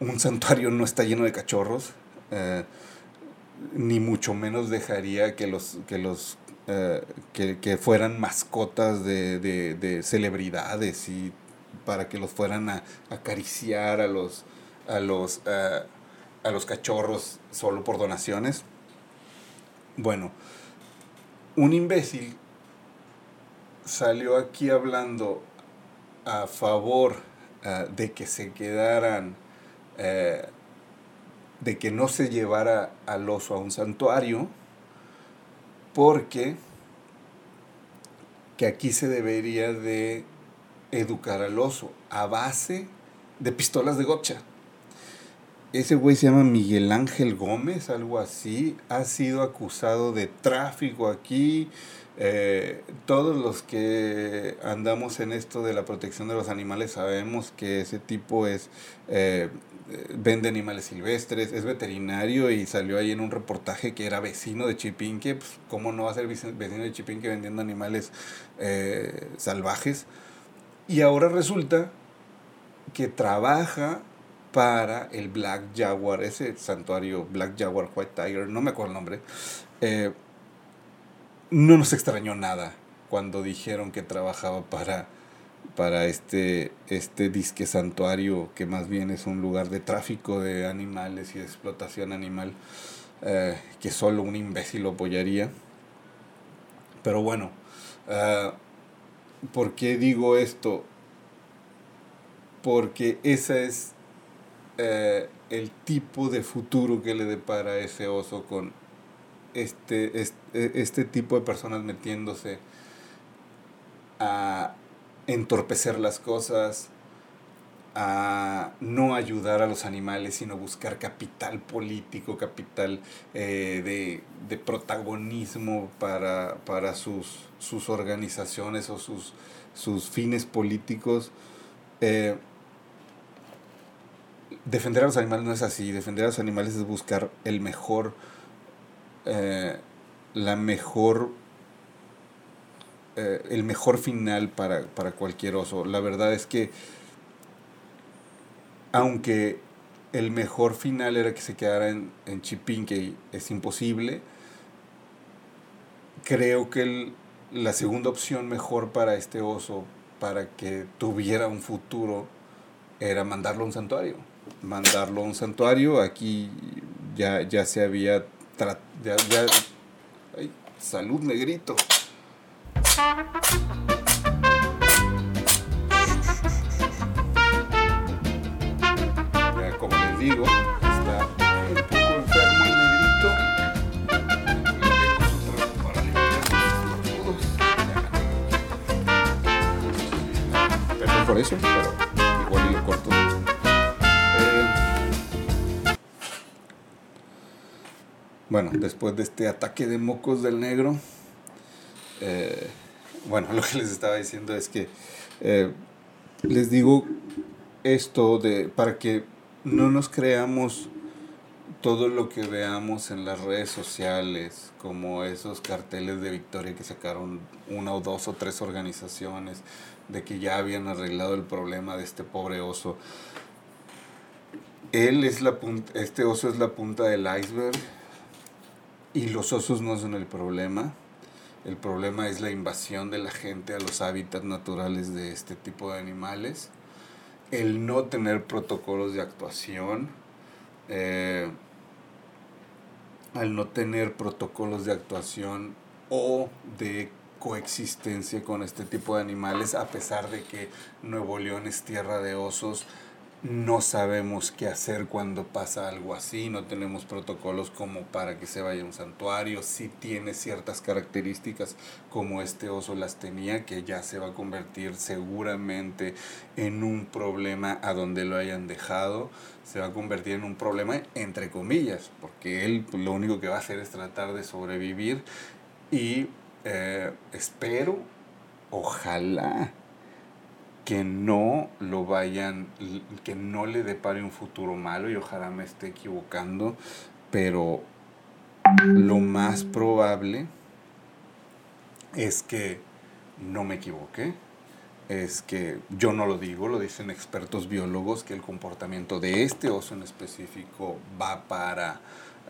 un 0.00 0.18
santuario 0.18 0.70
no 0.70 0.84
está 0.84 1.04
lleno 1.04 1.24
de 1.24 1.32
cachorros, 1.32 1.90
eh, 2.30 2.64
ni 3.74 4.00
mucho 4.00 4.32
menos 4.32 4.70
dejaría 4.70 5.36
que 5.36 5.46
los, 5.46 5.80
que 5.86 5.98
los 5.98 6.38
que, 7.32 7.58
que, 7.60 7.76
fueran 7.76 8.20
mascotas 8.20 9.04
de, 9.04 9.38
de, 9.38 9.74
de 9.74 10.02
celebridades 10.02 11.08
y 11.08 11.32
para 11.88 12.06
que 12.06 12.18
los 12.18 12.30
fueran 12.30 12.68
a, 12.68 12.82
acariciar 13.08 14.02
a 14.02 14.06
los, 14.06 14.44
a 14.88 15.00
los, 15.00 15.38
uh, 15.46 15.86
a 16.46 16.50
los 16.50 16.66
cachorros 16.66 17.40
solo 17.50 17.82
por 17.82 17.96
donaciones. 17.96 18.62
Bueno, 19.96 20.30
un 21.56 21.72
imbécil 21.72 22.36
salió 23.86 24.36
aquí 24.36 24.68
hablando 24.68 25.42
a 26.26 26.46
favor 26.46 27.16
uh, 27.64 27.90
de 27.90 28.12
que 28.12 28.26
se 28.26 28.52
quedaran, 28.52 29.34
uh, 29.98 30.46
de 31.60 31.78
que 31.78 31.90
no 31.90 32.08
se 32.08 32.28
llevara 32.28 32.90
al 33.06 33.30
oso 33.30 33.54
a 33.54 33.58
un 33.60 33.70
santuario, 33.70 34.46
porque 35.94 36.54
que 38.58 38.66
aquí 38.66 38.92
se 38.92 39.08
debería 39.08 39.72
de 39.72 40.26
educar 40.90 41.42
al 41.42 41.58
oso 41.58 41.92
a 42.10 42.26
base 42.26 42.86
de 43.40 43.52
pistolas 43.52 43.98
de 43.98 44.04
gotcha. 44.04 44.42
Ese 45.72 45.96
güey 45.96 46.16
se 46.16 46.26
llama 46.26 46.44
Miguel 46.44 46.90
Ángel 46.92 47.34
Gómez, 47.34 47.90
algo 47.90 48.18
así. 48.18 48.76
Ha 48.88 49.04
sido 49.04 49.42
acusado 49.42 50.12
de 50.12 50.26
tráfico 50.26 51.08
aquí. 51.08 51.68
Eh, 52.16 52.82
todos 53.06 53.36
los 53.36 53.62
que 53.62 54.56
andamos 54.64 55.20
en 55.20 55.32
esto 55.32 55.62
de 55.62 55.74
la 55.74 55.84
protección 55.84 56.26
de 56.26 56.34
los 56.34 56.48
animales 56.48 56.92
sabemos 56.92 57.52
que 57.56 57.82
ese 57.82 58.00
tipo 58.00 58.48
es 58.48 58.70
eh, 59.06 59.50
vende 60.14 60.48
animales 60.48 60.86
silvestres, 60.86 61.52
es 61.52 61.64
veterinario 61.64 62.50
y 62.50 62.66
salió 62.66 62.98
ahí 62.98 63.12
en 63.12 63.20
un 63.20 63.30
reportaje 63.30 63.94
que 63.94 64.06
era 64.06 64.20
vecino 64.20 64.66
de 64.66 64.76
Chipinque. 64.76 65.36
Pues, 65.36 65.58
¿Cómo 65.68 65.92
no 65.92 66.04
va 66.04 66.10
a 66.10 66.14
ser 66.14 66.26
vecino 66.26 66.82
de 66.82 66.92
Chipinque 66.92 67.28
vendiendo 67.28 67.62
animales 67.62 68.10
eh, 68.58 69.28
salvajes? 69.36 70.06
Y 70.88 71.02
ahora 71.02 71.28
resulta 71.28 71.90
que 72.94 73.08
trabaja 73.08 74.00
para 74.52 75.04
el 75.12 75.28
Black 75.28 75.64
Jaguar, 75.76 76.22
ese 76.22 76.56
santuario 76.56 77.26
Black 77.26 77.58
Jaguar 77.58 77.90
White 77.94 78.12
Tiger, 78.14 78.48
no 78.48 78.62
me 78.62 78.70
acuerdo 78.70 78.92
el 78.92 78.94
nombre. 78.94 79.20
Eh, 79.82 80.12
no 81.50 81.76
nos 81.76 81.92
extrañó 81.92 82.34
nada 82.34 82.72
cuando 83.10 83.42
dijeron 83.42 83.92
que 83.92 84.02
trabajaba 84.02 84.62
para, 84.62 85.08
para 85.76 86.06
este, 86.06 86.72
este 86.88 87.28
disque 87.28 87.66
santuario, 87.66 88.50
que 88.54 88.64
más 88.64 88.88
bien 88.88 89.10
es 89.10 89.26
un 89.26 89.42
lugar 89.42 89.68
de 89.68 89.80
tráfico 89.80 90.40
de 90.40 90.66
animales 90.66 91.34
y 91.34 91.38
de 91.38 91.44
explotación 91.44 92.14
animal, 92.14 92.54
eh, 93.20 93.58
que 93.78 93.90
solo 93.90 94.22
un 94.22 94.36
imbécil 94.36 94.84
lo 94.84 94.92
apoyaría. 94.92 95.50
Pero 97.02 97.22
bueno, 97.22 97.50
uh, 98.08 98.52
¿Por 99.52 99.74
qué 99.74 99.96
digo 99.96 100.36
esto? 100.36 100.84
Porque 102.62 103.18
ese 103.22 103.64
es 103.66 103.92
eh, 104.78 105.28
el 105.50 105.70
tipo 105.70 106.28
de 106.28 106.42
futuro 106.42 107.02
que 107.02 107.14
le 107.14 107.24
depara 107.24 107.78
ese 107.78 108.08
oso 108.08 108.44
con 108.44 108.72
este, 109.54 110.20
este, 110.20 110.80
este 110.80 111.04
tipo 111.04 111.36
de 111.36 111.42
personas 111.42 111.82
metiéndose 111.82 112.58
a 114.20 114.74
entorpecer 115.26 115.98
las 115.98 116.18
cosas, 116.18 116.88
a 117.94 118.72
no 118.80 119.14
ayudar 119.14 119.62
a 119.62 119.66
los 119.66 119.84
animales, 119.84 120.36
sino 120.36 120.56
buscar 120.56 120.98
capital 120.98 121.60
político, 121.60 122.36
capital 122.36 123.00
eh, 123.34 123.82
de, 123.84 124.22
de, 124.48 124.58
protagonismo 124.58 125.90
para, 125.98 126.56
para 126.64 126.94
sus, 126.94 127.47
sus, 127.58 127.88
organizaciones 127.88 128.90
o 128.90 128.98
sus, 128.98 129.32
sus 129.74 130.08
fines 130.08 130.44
políticos. 130.44 131.30
Eh, 132.00 132.36
defender 134.64 135.04
a 135.04 135.06
los 135.06 135.16
animales 135.16 135.44
no 135.46 135.52
es 135.52 135.62
así, 135.62 135.92
defender 135.92 136.24
a 136.24 136.28
los 136.28 136.38
animales 136.38 136.74
es 136.74 136.84
buscar 136.84 137.30
el 137.44 137.60
mejor, 137.60 138.14
eh, 139.24 139.78
la 140.34 140.56
mejor 140.56 141.30
el 143.50 143.64
mejor 143.64 143.98
final 143.98 144.48
para, 144.48 144.82
para 144.86 145.10
cualquier 145.10 145.56
oso. 145.56 145.84
La 145.84 145.98
verdad 145.98 146.32
es 146.32 146.46
que 146.46 146.70
aunque 148.92 149.58
el 150.12 150.30
mejor 150.30 150.74
final 150.74 151.16
era 151.16 151.34
que 151.34 151.40
se 151.40 151.56
quedara 151.56 151.90
en, 151.90 152.10
en 152.26 152.40
Chipinque, 152.42 153.14
es 153.32 153.50
imposible, 153.50 154.20
creo 156.24 156.70
que 156.70 156.82
el, 156.82 157.12
la 157.52 157.72
segunda 157.72 158.10
opción 158.10 158.48
mejor 158.48 158.90
para 158.90 159.14
este 159.14 159.40
oso, 159.40 159.84
para 160.20 160.48
que 160.50 160.86
tuviera 160.98 161.46
un 161.46 161.60
futuro, 161.60 162.26
era 163.00 163.24
mandarlo 163.24 163.62
a 163.62 163.66
un 163.66 163.72
santuario. 163.72 164.16
Mandarlo 164.62 165.20
a 165.20 165.24
un 165.24 165.34
santuario, 165.34 166.00
aquí 166.00 166.50
ya, 167.16 167.42
ya 167.42 167.64
se 167.64 167.84
había... 167.84 168.24
Ya, 169.04 169.16
ya, 169.30 169.46
ay, 170.36 170.50
salud, 170.80 171.20
negrito. 171.20 171.76
digo, 180.18 180.44
está 180.44 180.82
un 180.82 180.87
eso, 191.38 191.56
pero 191.60 192.46
igual 192.46 192.72
lo 192.72 192.84
corto. 192.84 193.10
Eh, 193.10 194.66
bueno, 198.48 198.70
después 198.74 199.14
de 199.16 199.22
este 199.22 199.48
ataque 199.48 199.86
de 199.86 199.98
mocos 199.98 200.42
del 200.42 200.58
negro, 200.58 200.96
eh, 202.20 202.68
bueno, 203.28 203.48
lo 203.52 203.62
que 203.62 203.78
les 203.78 203.90
estaba 203.90 204.16
diciendo 204.16 204.54
es 204.54 204.68
que 204.68 204.88
eh, 205.40 205.72
les 206.42 206.70
digo 206.70 207.04
esto 207.84 208.38
de 208.38 208.68
para 208.68 208.98
que 208.98 209.24
no 209.64 209.90
nos 209.90 210.08
creamos 210.08 210.88
todo 211.80 212.08
lo 212.08 212.28
que 212.28 212.42
veamos 212.42 213.12
en 213.12 213.24
las 213.24 213.40
redes 213.40 213.70
sociales, 213.70 214.72
como 214.78 215.22
esos 215.22 215.60
carteles 215.60 216.20
de 216.20 216.30
victoria 216.30 216.74
que 216.74 216.82
sacaron 216.82 217.40
una 217.70 217.94
o 217.94 218.00
dos 218.00 218.26
o 218.26 218.32
tres 218.32 218.60
organizaciones, 218.62 219.62
de 220.08 220.24
que 220.24 220.38
ya 220.38 220.58
habían 220.58 220.88
arreglado 220.88 221.34
el 221.34 221.42
problema 221.42 221.96
de 221.96 222.04
este 222.04 222.24
pobre 222.24 222.60
oso. 222.60 222.96
Él 224.92 225.24
es 225.24 225.42
la 225.42 225.60
punta, 225.60 225.98
este 225.98 226.24
oso 226.24 226.48
es 226.48 226.58
la 226.58 226.68
punta 226.68 227.04
del 227.04 227.20
iceberg 227.20 227.76
y 229.12 229.28
los 229.28 229.52
osos 229.52 229.80
no 229.82 229.98
son 229.98 230.14
el 230.14 230.26
problema. 230.26 230.94
El 231.64 231.76
problema 231.76 232.28
es 232.28 232.40
la 232.40 232.50
invasión 232.50 233.10
de 233.10 233.18
la 233.18 233.30
gente 233.30 233.74
a 233.74 233.78
los 233.78 234.00
hábitats 234.00 234.44
naturales 234.44 235.12
de 235.12 235.32
este 235.32 235.54
tipo 235.54 235.92
de 235.92 235.98
animales. 235.98 236.70
El 237.50 237.84
no 237.84 238.04
tener 238.04 238.44
protocolos 238.44 239.12
de 239.12 239.20
actuación. 239.20 240.08
Eh, 240.88 241.50
al 243.34 243.54
no 243.54 243.68
tener 243.68 244.14
protocolos 244.14 244.84
de 244.84 244.92
actuación 244.92 245.74
o 246.08 246.48
de 246.78 247.10
coexistencia 247.38 248.42
con 248.42 248.62
este 248.62 248.84
tipo 248.84 249.16
de 249.16 249.22
animales, 249.22 249.74
a 249.74 249.88
pesar 249.88 250.30
de 250.30 250.42
que 250.42 250.68
Nuevo 251.02 251.38
León 251.38 251.66
es 251.66 251.82
tierra 251.82 252.20
de 252.20 252.34
osos, 252.34 252.86
no 253.42 253.80
sabemos 253.80 254.50
qué 254.50 254.66
hacer 254.66 255.06
cuando 255.06 255.44
pasa 255.44 255.88
algo 255.88 256.12
así, 256.12 256.48
no 256.50 256.64
tenemos 256.64 257.04
protocolos 257.04 257.70
como 257.70 258.02
para 258.02 258.40
que 258.40 258.46
se 258.46 258.62
vaya 258.62 258.82
a 258.82 258.84
un 258.84 258.92
santuario, 258.92 259.62
si 259.62 259.86
tiene 259.86 260.34
ciertas 260.34 260.80
características 260.80 261.76
como 262.10 262.42
este 262.42 262.68
oso 262.68 262.96
las 262.96 263.16
tenía, 263.20 263.64
que 263.64 263.84
ya 263.84 264.02
se 264.02 264.18
va 264.18 264.28
a 264.28 264.34
convertir 264.34 264.96
seguramente 264.96 266.14
en 266.56 266.82
un 266.82 267.06
problema 267.06 267.78
a 267.82 267.94
donde 267.94 268.24
lo 268.24 268.36
hayan 268.36 268.66
dejado, 268.66 269.30
se 269.64 269.78
va 269.78 269.86
a 269.86 269.92
convertir 269.92 270.32
en 270.32 270.42
un 270.42 270.56
problema 270.56 271.00
entre 271.14 271.48
comillas, 271.48 272.10
porque 272.20 272.64
él 272.64 272.86
lo 272.92 273.12
único 273.12 273.38
que 273.38 273.46
va 273.46 273.54
a 273.54 273.60
hacer 273.60 273.78
es 273.78 273.90
tratar 273.90 274.32
de 274.32 274.42
sobrevivir 274.42 275.22
y 275.92 276.26
eh, 276.70 277.12
espero, 277.32 277.98
ojalá, 278.70 279.70
que 280.84 281.02
no 281.02 281.70
lo 281.80 282.04
vayan, 282.04 282.66
que 283.24 283.34
no 283.34 283.64
le 283.64 283.82
depare 283.82 284.22
un 284.22 284.30
futuro 284.30 284.74
malo 284.74 285.08
y 285.08 285.16
ojalá 285.16 285.48
me 285.48 285.64
esté 285.64 285.86
equivocando, 285.86 286.76
pero 287.30 287.80
lo 288.82 289.18
más 289.18 289.64
probable 289.64 290.46
es 292.14 292.42
que 292.42 292.80
no 293.38 293.64
me 293.64 293.76
equivoque, 293.76 294.34
es 295.08 295.40
que 295.40 295.78
yo 295.88 296.12
no 296.12 296.26
lo 296.26 296.36
digo, 296.36 296.68
lo 296.68 296.78
dicen 296.78 297.10
expertos 297.10 297.66
biólogos, 297.70 298.24
que 298.24 298.34
el 298.34 298.42
comportamiento 298.42 299.20
de 299.20 299.42
este 299.42 299.70
oso 299.70 299.94
en 299.94 300.02
específico 300.02 300.98
va 301.20 301.44
para 301.48 302.00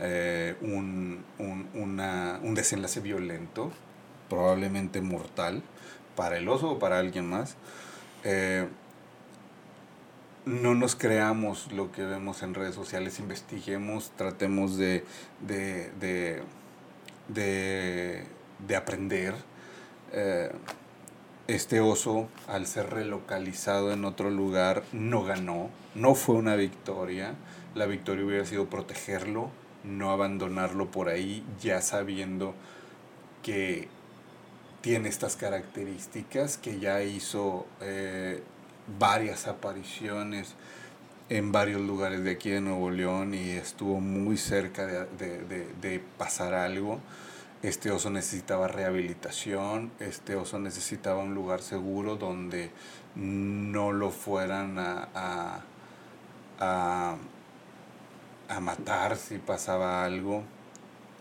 eh, 0.00 0.56
un, 0.60 1.24
un 1.38 2.54
desenlace 2.56 2.98
violento, 2.98 3.70
probablemente 4.28 5.00
mortal, 5.00 5.62
para 6.16 6.38
el 6.38 6.48
oso 6.48 6.72
o 6.72 6.78
para 6.78 6.98
alguien 6.98 7.28
más. 7.28 7.56
Eh, 8.24 8.66
no 10.48 10.74
nos 10.74 10.96
creamos 10.96 11.70
lo 11.72 11.92
que 11.92 12.02
vemos 12.04 12.42
en 12.42 12.54
redes 12.54 12.74
sociales, 12.74 13.18
investiguemos, 13.20 14.10
tratemos 14.16 14.78
de, 14.78 15.04
de, 15.40 16.42
aprender. 18.74 19.34
Eh, 20.12 20.50
este 21.48 21.80
oso, 21.80 22.28
al 22.46 22.66
ser 22.66 22.90
relocalizado 22.90 23.92
en 23.92 24.04
otro 24.04 24.30
lugar, 24.30 24.84
no 24.92 25.22
ganó, 25.22 25.70
no 25.94 26.14
fue 26.14 26.36
una 26.36 26.56
victoria. 26.56 27.34
La 27.74 27.86
victoria 27.86 28.24
hubiera 28.24 28.44
sido 28.44 28.66
protegerlo, 28.66 29.50
no 29.84 30.10
abandonarlo 30.10 30.90
por 30.90 31.08
ahí, 31.08 31.44
ya 31.60 31.82
sabiendo 31.82 32.54
que 33.42 33.88
tiene 34.88 35.10
estas 35.10 35.36
características, 35.36 36.56
que 36.56 36.80
ya 36.80 37.02
hizo 37.02 37.66
eh, 37.82 38.42
varias 38.98 39.46
apariciones 39.46 40.54
en 41.28 41.52
varios 41.52 41.82
lugares 41.82 42.24
de 42.24 42.30
aquí 42.30 42.48
de 42.48 42.62
Nuevo 42.62 42.90
León 42.90 43.34
y 43.34 43.50
estuvo 43.50 44.00
muy 44.00 44.38
cerca 44.38 44.86
de, 44.86 46.02
pasar 46.16 46.54
algo. 46.54 47.00
Este 47.62 47.90
oso 47.90 48.08
necesitaba 48.08 48.66
rehabilitación, 48.66 49.92
este 50.00 50.36
oso 50.36 50.58
necesitaba 50.58 51.22
un 51.22 51.34
lugar 51.34 51.60
seguro 51.60 52.16
donde 52.16 52.70
no 53.14 53.92
lo 53.92 54.10
fueran 54.10 54.78
a, 54.78 55.60
a, 56.58 57.16
a 58.48 58.60
matar 58.60 59.18
si 59.18 59.36
pasaba 59.36 60.02
algo. 60.06 60.44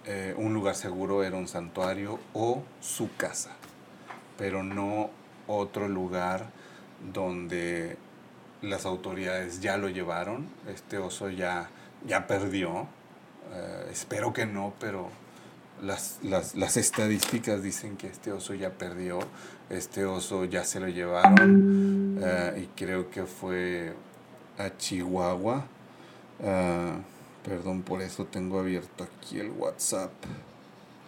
Eh, 0.09 0.33
un 0.37 0.53
lugar 0.53 0.75
seguro 0.75 1.21
era 1.21 1.35
un 1.35 1.49
santuario 1.49 2.17
o 2.33 2.63
su 2.79 3.13
casa, 3.17 3.51
pero 4.37 4.63
no 4.63 5.09
otro 5.47 5.89
lugar 5.89 6.45
donde 7.13 7.97
las 8.61 8.85
autoridades 8.85 9.59
ya 9.59 9.75
lo 9.75 9.89
llevaron, 9.89 10.47
este 10.73 10.97
oso 10.97 11.29
ya, 11.29 11.69
ya 12.05 12.25
perdió, 12.25 12.87
eh, 13.53 13.89
espero 13.91 14.31
que 14.31 14.45
no, 14.45 14.73
pero 14.79 15.09
las, 15.81 16.19
las, 16.23 16.77
estadísticas 16.77 17.61
dicen 17.61 17.97
que 17.97 18.07
este 18.07 18.31
oso 18.31 18.53
ya 18.53 18.69
perdió, 18.69 19.19
este 19.69 20.05
oso 20.05 20.45
ya 20.45 20.63
se 20.63 20.79
lo 20.79 20.87
llevaron 20.87 22.17
eh, 22.23 22.63
y 22.63 22.79
creo 22.79 23.09
que 23.09 23.25
fue 23.25 23.93
a 24.57 24.69
Chihuahua. 24.77 25.65
Perdón, 27.47 27.81
por 27.81 28.01
eso 28.01 28.25
tengo 28.25 28.59
abierto 28.59 29.05
aquí 29.05 29.39
el 29.39 29.51
WhatsApp. 29.51 30.11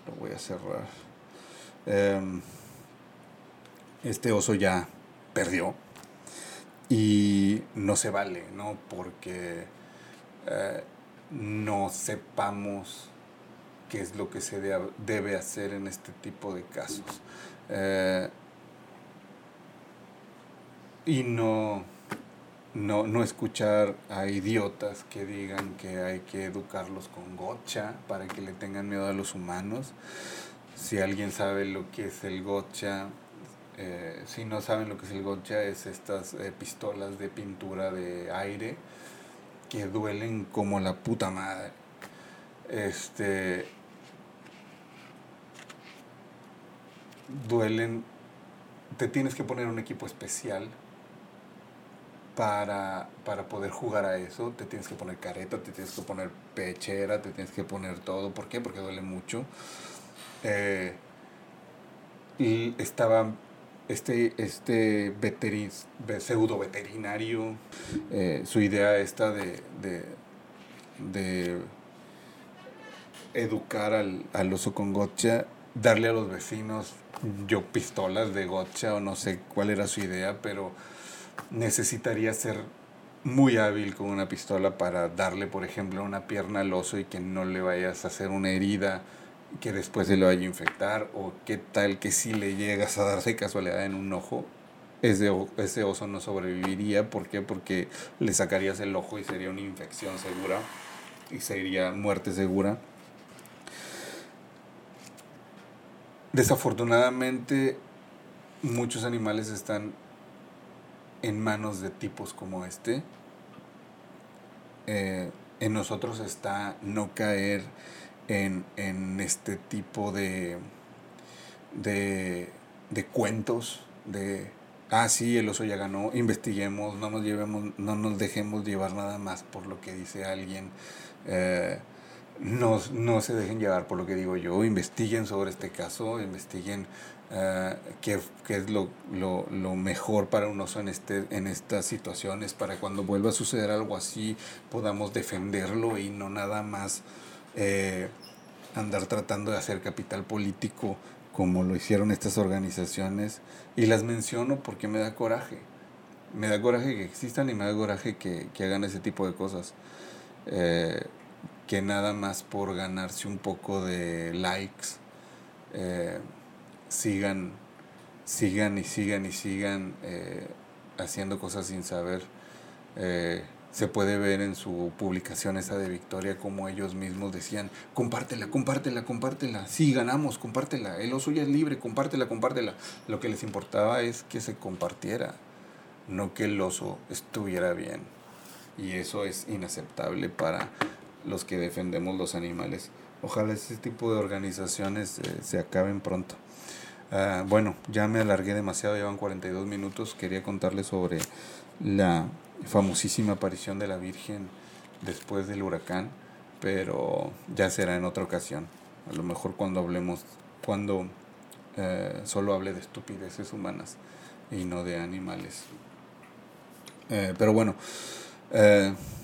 Lo 0.07 0.13
voy 0.13 0.31
a 0.31 0.39
cerrar. 0.39 0.87
Em, 1.85 2.41
este 4.05 4.31
oso 4.31 4.53
ya 4.53 4.87
perdió. 5.33 5.75
Y 6.87 7.61
no 7.75 7.97
se 7.97 8.09
vale, 8.09 8.45
¿no? 8.55 8.77
Porque 8.89 9.65
eh, 10.47 10.83
no 11.31 11.89
sepamos 11.89 13.09
qué 13.89 13.99
es 13.99 14.15
lo 14.15 14.29
que 14.29 14.39
se 14.39 14.61
debe 14.61 15.35
hacer 15.35 15.73
en 15.73 15.87
este 15.87 16.13
tipo 16.21 16.55
de 16.55 16.63
casos. 16.63 17.21
Eh, 17.67 18.29
y 21.05 21.23
no 21.23 21.83
no, 22.74 23.07
no 23.07 23.24
escuchar 23.24 23.95
a 24.09 24.28
idiotas 24.28 25.03
que 25.09 25.26
digan 25.26 25.76
que 25.78 25.99
hay 26.01 26.20
que 26.20 26.45
educarlos 26.45 27.07
con 27.07 27.36
gocha 27.36 27.95
para 28.07 28.28
que 28.28 28.41
le 28.41 28.53
tengan 28.53 28.88
miedo 28.89 29.07
a 29.07 29.13
los 29.13 29.34
humanos. 29.34 29.93
Si 30.76 30.99
alguien 30.99 31.32
sabe 31.32 31.65
lo 31.65 31.89
que 31.91 32.05
es 32.05 32.24
el 32.24 32.43
gocha, 32.43 33.07
eh, 33.78 34.22
si 34.26 34.45
no 34.45 34.61
saben 34.61 34.89
lo 34.89 34.97
que 34.97 35.05
es 35.05 35.11
el 35.11 35.24
gocha, 35.24 35.63
es 35.63 35.86
estas 35.88 36.34
eh, 36.36 36.53
pistolas 36.57 37.17
de 37.17 37.30
pintura 37.30 37.91
de 37.91 38.32
aire 38.32 38.78
que 39.70 39.86
duelen 39.86 40.45
como 40.45 40.80
la 40.80 40.95
puta 40.95 41.30
madre. 41.30 41.72
Este. 42.70 43.67
Duelen. 47.47 48.03
Te 48.97 49.07
tienes 49.07 49.36
que 49.36 49.43
poner 49.43 49.67
un 49.67 49.80
equipo 49.80 50.05
especial 50.05 50.67
para, 52.39 53.09
poder 53.49 53.69
jugar 53.69 54.05
a 54.05 54.15
eso, 54.15 54.53
te 54.55 54.63
tienes 54.63 54.87
que 54.87 54.95
poner 54.95 55.17
careta, 55.17 55.57
te 55.61 55.73
tienes 55.73 55.93
que 55.93 56.01
poner 56.03 56.29
pechera, 56.55 57.21
te 57.21 57.31
tienes 57.31 57.53
que 57.53 57.65
poner 57.65 57.99
todo. 57.99 58.33
¿Por 58.33 58.47
qué? 58.47 58.61
Porque 58.61 58.79
duele 58.79 59.01
mucho. 59.01 59.43
Eh, 60.45 60.93
y 62.37 62.81
estaba 62.81 63.33
este, 63.89 64.33
este 64.37 65.13
pseudo 66.19 66.57
veterinario, 66.57 67.57
eh, 68.09 68.43
su 68.45 68.61
idea 68.61 68.95
esta 68.95 69.31
de, 69.31 69.61
de, 71.01 71.57
educar 73.33 73.91
al, 73.91 74.23
al, 74.31 74.53
oso 74.53 74.73
con 74.73 74.93
gotcha, 74.93 75.45
darle 75.75 76.07
a 76.07 76.13
los 76.13 76.29
vecinos 76.29 76.93
yo 77.47 77.63
pistolas 77.63 78.33
de 78.33 78.45
gotcha 78.45 78.95
o 78.95 79.01
no 79.01 79.17
sé 79.17 79.41
cuál 79.53 79.71
era 79.71 79.87
su 79.87 79.99
idea, 79.99 80.37
pero 80.41 80.71
necesitaría 81.51 82.33
ser 82.33 82.63
muy 83.23 83.57
hábil 83.57 83.95
con 83.95 84.09
una 84.09 84.29
pistola 84.29 84.77
para 84.77 85.09
darle, 85.09 85.47
por 85.47 85.65
ejemplo, 85.65 86.03
una 86.03 86.27
pierna 86.27 86.61
al 86.61 86.73
oso 86.73 86.97
y 86.97 87.05
que 87.05 87.19
no 87.19 87.45
le 87.45 87.61
vayas 87.61 88.05
a 88.05 88.07
hacer 88.07 88.29
una 88.29 88.51
herida 88.51 89.01
que 89.59 89.71
después 89.71 90.07
se 90.07 90.15
lo 90.15 90.27
vaya 90.27 90.41
a 90.41 90.45
infectar 90.45 91.09
o 91.13 91.33
qué 91.45 91.57
tal 91.57 91.99
que 91.99 92.11
si 92.11 92.33
le 92.33 92.55
llegas 92.55 92.97
a 92.97 93.03
darse 93.03 93.35
casualidad 93.35 93.83
en 93.83 93.95
un 93.95 94.13
ojo, 94.13 94.45
ese, 95.01 95.31
ese 95.57 95.83
oso 95.83 96.07
no 96.07 96.19
sobreviviría. 96.19 97.09
¿Por 97.09 97.27
qué? 97.27 97.41
Porque 97.41 97.87
le 98.19 98.33
sacarías 98.33 98.79
el 98.79 98.95
ojo 98.95 99.17
y 99.17 99.23
sería 99.23 99.49
una 99.49 99.61
infección 99.61 100.17
segura 100.19 100.59
y 101.31 101.39
sería 101.39 101.91
muerte 101.91 102.31
segura. 102.31 102.79
desafortunadamente 106.33 107.77
muchos 108.61 109.03
animales 109.03 109.49
están 109.49 109.93
en 111.22 111.39
manos 111.41 111.82
de 111.82 111.89
tipos 111.89 112.34
como 112.34 112.65
este. 112.65 113.03
Eh, 114.88 115.32
en 115.59 115.74
nosotros 115.74 116.20
está 116.20 116.78
no 116.82 117.13
caer 117.13 117.63
en, 118.28 119.20
este 119.20 119.57
tipo 119.57 120.11
de, 120.11 120.57
de, 121.74 122.49
de, 122.89 123.05
cuentos, 123.05 123.82
de, 124.05 124.51
ah, 124.89 125.09
sí, 125.09 125.38
el 125.38 125.49
oso 125.49 125.63
ya 125.63 125.76
ganó, 125.76 126.11
investiguemos, 126.13 126.95
no 126.95 127.09
nos, 127.09 127.24
llevemos, 127.24 127.74
no 127.78 127.95
nos 127.95 128.17
dejemos 128.17 128.65
llevar 128.65 128.93
nada 128.93 129.17
más 129.17 129.43
por 129.43 129.65
lo 129.65 129.82
que 129.82 129.93
dice 129.93 130.26
alguien. 130.26 130.70
Eh, 131.26 131.80
no, 132.39 132.79
no, 132.93 133.21
se 133.21 133.33
dejen 133.33 133.59
llevar 133.59 133.87
por 133.87 133.97
lo 133.97 134.05
que 134.05 134.15
digo 134.15 134.37
yo, 134.37 134.63
investiguen 134.63 135.25
sobre 135.25 135.49
este 135.49 135.69
caso, 135.69 136.21
investiguen 136.21 136.87
uh, 137.31 137.75
qué, 138.01 138.19
qué, 138.45 138.57
es 138.57 138.69
lo, 138.69 138.89
lo, 139.11 139.45
lo, 139.51 139.75
mejor 139.75 140.27
para 140.27 140.47
un 140.47 140.59
oso 140.61 140.79
en, 140.79 140.87
este, 140.87 141.25
en 141.31 141.47
estas 141.47 141.85
situaciones, 141.85 142.53
para 142.53 142.77
cuando 142.77 143.03
vuelva 143.03 143.29
a 143.29 143.33
suceder 143.33 143.71
algo 143.71 143.95
así 143.95 144.37
podamos 144.71 145.13
defenderlo 145.13 145.97
y 145.97 146.09
no 146.09 146.29
nada 146.29 146.63
más 146.63 147.03
eh, 147.55 148.07
andar 148.75 149.05
tratando 149.05 149.51
de 149.51 149.57
hacer 149.57 149.81
capital 149.81 150.23
político 150.23 150.97
como 151.33 151.63
lo 151.63 151.75
hicieron 151.75 152.11
estas 152.11 152.37
organizaciones. 152.37 153.41
Y 153.75 153.85
las 153.85 154.03
menciono 154.03 154.61
porque 154.61 154.87
me 154.87 154.99
da 154.99 155.15
coraje. 155.15 155.57
Me 156.33 156.47
da 156.47 156.61
coraje 156.61 156.95
que 156.95 157.05
existan 157.05 157.49
y 157.49 157.53
me 157.53 157.65
da 157.65 157.73
coraje 157.73 158.17
que, 158.17 158.49
que 158.53 158.65
hagan 158.65 158.83
ese 158.83 158.99
tipo 158.99 159.25
de 159.25 159.33
cosas. 159.33 159.73
Eh, 160.47 161.01
que 161.70 161.84
nada 161.84 162.13
más 162.13 162.41
por 162.41 162.76
ganarse 162.76 163.28
un 163.28 163.38
poco 163.38 163.86
de 163.86 164.34
likes, 164.34 164.97
eh, 165.76 166.17
sigan, 166.88 167.51
sigan 168.26 168.80
y 168.80 168.84
sigan 168.84 169.28
y 169.28 169.32
sigan 169.32 169.93
eh, 170.01 170.47
haciendo 170.97 171.38
cosas 171.38 171.67
sin 171.67 171.84
saber. 171.84 172.24
Eh, 172.95 173.43
se 173.72 173.88
puede 173.88 174.17
ver 174.17 174.41
en 174.41 174.55
su 174.55 174.91
publicación 174.97 175.57
esa 175.57 175.78
de 175.78 175.89
Victoria 175.89 176.38
como 176.38 176.70
ellos 176.70 176.95
mismos 176.95 177.32
decían, 177.32 177.70
compártela, 177.93 178.47
compártela, 178.47 179.05
compártela, 179.05 179.67
sí, 179.67 179.93
ganamos, 179.93 180.39
compártela, 180.39 180.97
el 180.97 181.13
oso 181.13 181.30
ya 181.30 181.43
es 181.43 181.49
libre, 181.49 181.78
compártela, 181.78 182.28
compártela. 182.28 182.74
Lo 183.07 183.20
que 183.20 183.30
les 183.30 183.43
importaba 183.43 184.01
es 184.01 184.24
que 184.24 184.41
se 184.41 184.55
compartiera, 184.55 185.36
no 186.07 186.34
que 186.34 186.45
el 186.45 186.59
oso 186.61 186.97
estuviera 187.11 187.74
bien. 187.74 188.01
Y 188.76 188.93
eso 188.93 189.24
es 189.26 189.45
inaceptable 189.47 190.30
para 190.30 190.70
los 191.26 191.45
que 191.45 191.57
defendemos 191.57 192.17
los 192.17 192.36
animales. 192.36 192.91
Ojalá 193.22 193.53
ese 193.53 193.78
tipo 193.78 194.13
de 194.13 194.20
organizaciones 194.20 195.20
eh, 195.20 195.39
se 195.41 195.59
acaben 195.59 195.99
pronto. 195.99 196.36
Ah, 197.11 197.43
bueno, 197.47 197.76
ya 197.91 198.07
me 198.07 198.20
alargué 198.20 198.53
demasiado, 198.53 198.95
llevan 198.95 199.17
42 199.17 199.65
minutos. 199.65 200.15
Quería 200.15 200.43
contarles 200.43 200.88
sobre 200.88 201.20
la 201.84 202.28
famosísima 202.65 203.34
aparición 203.34 203.80
de 203.80 203.88
la 203.88 203.97
Virgen 203.97 204.47
después 205.01 205.47
del 205.47 205.63
huracán, 205.63 206.09
pero 206.61 207.32
ya 207.55 207.70
será 207.70 207.95
en 207.95 208.05
otra 208.05 208.24
ocasión. 208.24 208.67
A 209.11 209.15
lo 209.15 209.24
mejor 209.24 209.55
cuando 209.55 209.80
hablemos, 209.80 210.24
cuando 210.65 211.07
eh, 211.78 212.22
solo 212.26 212.53
hable 212.53 212.74
de 212.74 212.80
estupideces 212.80 213.53
humanas 213.53 213.97
y 214.51 214.65
no 214.65 214.84
de 214.84 214.99
animales. 214.99 215.63
Eh, 217.09 217.34
pero 217.38 217.53
bueno, 217.53 217.76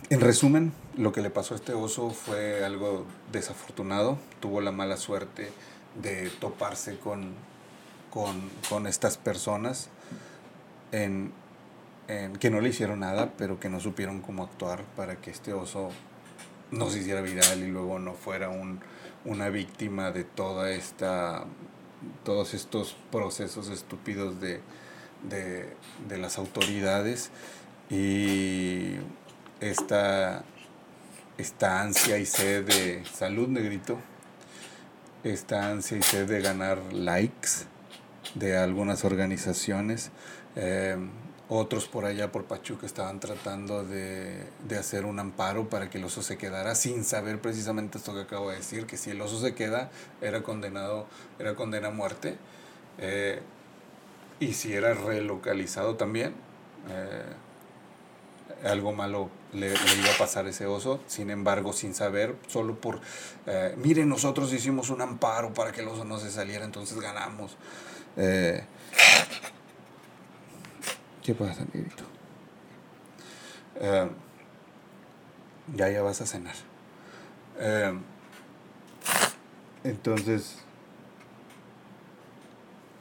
en 0.10 0.22
resumen, 0.22 0.72
lo 0.98 1.12
que 1.12 1.22
le 1.22 1.30
pasó 1.30 1.54
a 1.56 1.58
este 1.58 1.74
oso 1.74 2.12
fue 2.12 2.64
algo 2.64 3.06
desafortunado. 3.32 4.18
Tuvo 4.40 4.62
la 4.62 4.72
mala 4.72 4.98
suerte 4.98 5.52
de 6.02 6.30
toparse 6.30 6.98
con, 6.98 7.34
con, 8.12 8.88
estas 8.88 9.18
personas 9.18 9.90
en, 10.92 11.34
que 12.40 12.50
no 12.50 12.62
le 12.62 12.70
hicieron 12.70 13.00
nada, 13.00 13.34
pero 13.38 13.60
que 13.60 13.70
no 13.70 13.80
supieron 13.80 14.22
cómo 14.22 14.44
actuar 14.44 14.84
para 14.96 15.16
que 15.16 15.32
este 15.32 15.54
oso 15.54 15.90
no 16.72 16.90
se 16.90 17.00
hiciera 17.00 17.22
viral 17.22 17.64
y 17.64 17.68
luego 17.68 17.98
no 18.00 18.14
fuera 18.14 18.50
un, 18.50 18.82
una 19.24 19.50
víctima 19.50 20.12
de 20.12 20.24
toda 20.24 20.72
esta 20.72 21.46
todos 22.24 22.54
estos 22.54 22.96
procesos 23.12 23.70
estúpidos 23.70 24.40
de, 24.40 24.62
de 25.24 26.18
las 26.18 26.38
autoridades 26.38 27.32
y 27.90 28.98
esta, 29.70 30.44
ansia 31.62 32.18
y 32.18 32.26
sed 32.26 32.66
de 32.66 33.04
salud, 33.06 33.48
negrito, 33.48 33.98
esta 35.24 35.70
ansia 35.70 35.98
y 35.98 36.02
sed 36.02 36.28
de 36.28 36.42
ganar 36.42 36.80
likes 36.94 37.66
de 38.36 38.58
algunas 38.58 39.04
organizaciones. 39.04 40.12
Eh, 40.56 40.98
otros 41.48 41.88
por 41.88 42.06
allá 42.06 42.32
por 42.32 42.46
Pachuca 42.46 42.88
estaban 42.88 43.20
tratando 43.20 43.84
de, 43.84 44.48
hacer 44.80 45.06
un 45.06 45.20
amparo 45.20 45.70
para 45.70 45.92
que 45.92 46.00
el 46.00 46.04
oso 46.06 46.24
se 46.24 46.38
quedara 46.38 46.74
sin 46.74 47.04
saber 47.04 47.40
precisamente 47.40 48.00
esto 48.00 48.16
que 48.16 48.22
acabo 48.22 48.50
de 48.50 48.58
decir, 48.58 48.88
que 48.88 48.98
si 48.98 49.12
el 49.12 49.22
oso 49.22 49.40
se 49.40 49.54
queda 49.54 49.92
era 50.22 50.42
condenado, 50.42 51.06
era 51.38 51.56
condena 51.56 51.90
a 51.90 51.92
muerte. 51.92 52.38
Eh, 52.98 53.42
y 54.40 54.54
si 54.54 54.74
era 54.74 54.94
relocalizado 54.96 55.96
también, 55.96 56.34
eh, 56.90 57.26
algo 58.66 58.94
malo 58.94 59.30
le, 59.54 59.68
iba 59.70 60.12
a 60.14 60.18
pasar 60.18 60.46
a 60.46 60.50
ese 60.50 60.66
oso, 60.66 61.00
sin 61.08 61.30
embargo, 61.30 61.74
sin 61.74 61.94
saber, 61.94 62.36
solo 62.48 62.80
por, 62.80 63.00
eh, 63.46 63.76
miren, 63.78 64.10
nosotros 64.10 64.52
hicimos 64.54 64.90
un 64.90 65.02
amparo 65.02 65.54
para 65.54 65.72
que 65.72 65.82
el 65.82 65.88
oso 65.88 66.04
no 66.04 66.18
se 66.20 66.32
saliera, 66.32 66.66
entonces 66.66 67.00
ganamos. 67.00 67.58
Eh, 68.18 68.64
¿Qué 71.24 71.34
pasa, 71.34 71.66
negrito? 71.74 72.04
Eh, 73.80 74.10
ya, 75.76 75.90
ya 75.90 76.02
vas 76.02 76.22
a 76.22 76.26
cenar. 76.26 76.56
entonces, 79.84 80.58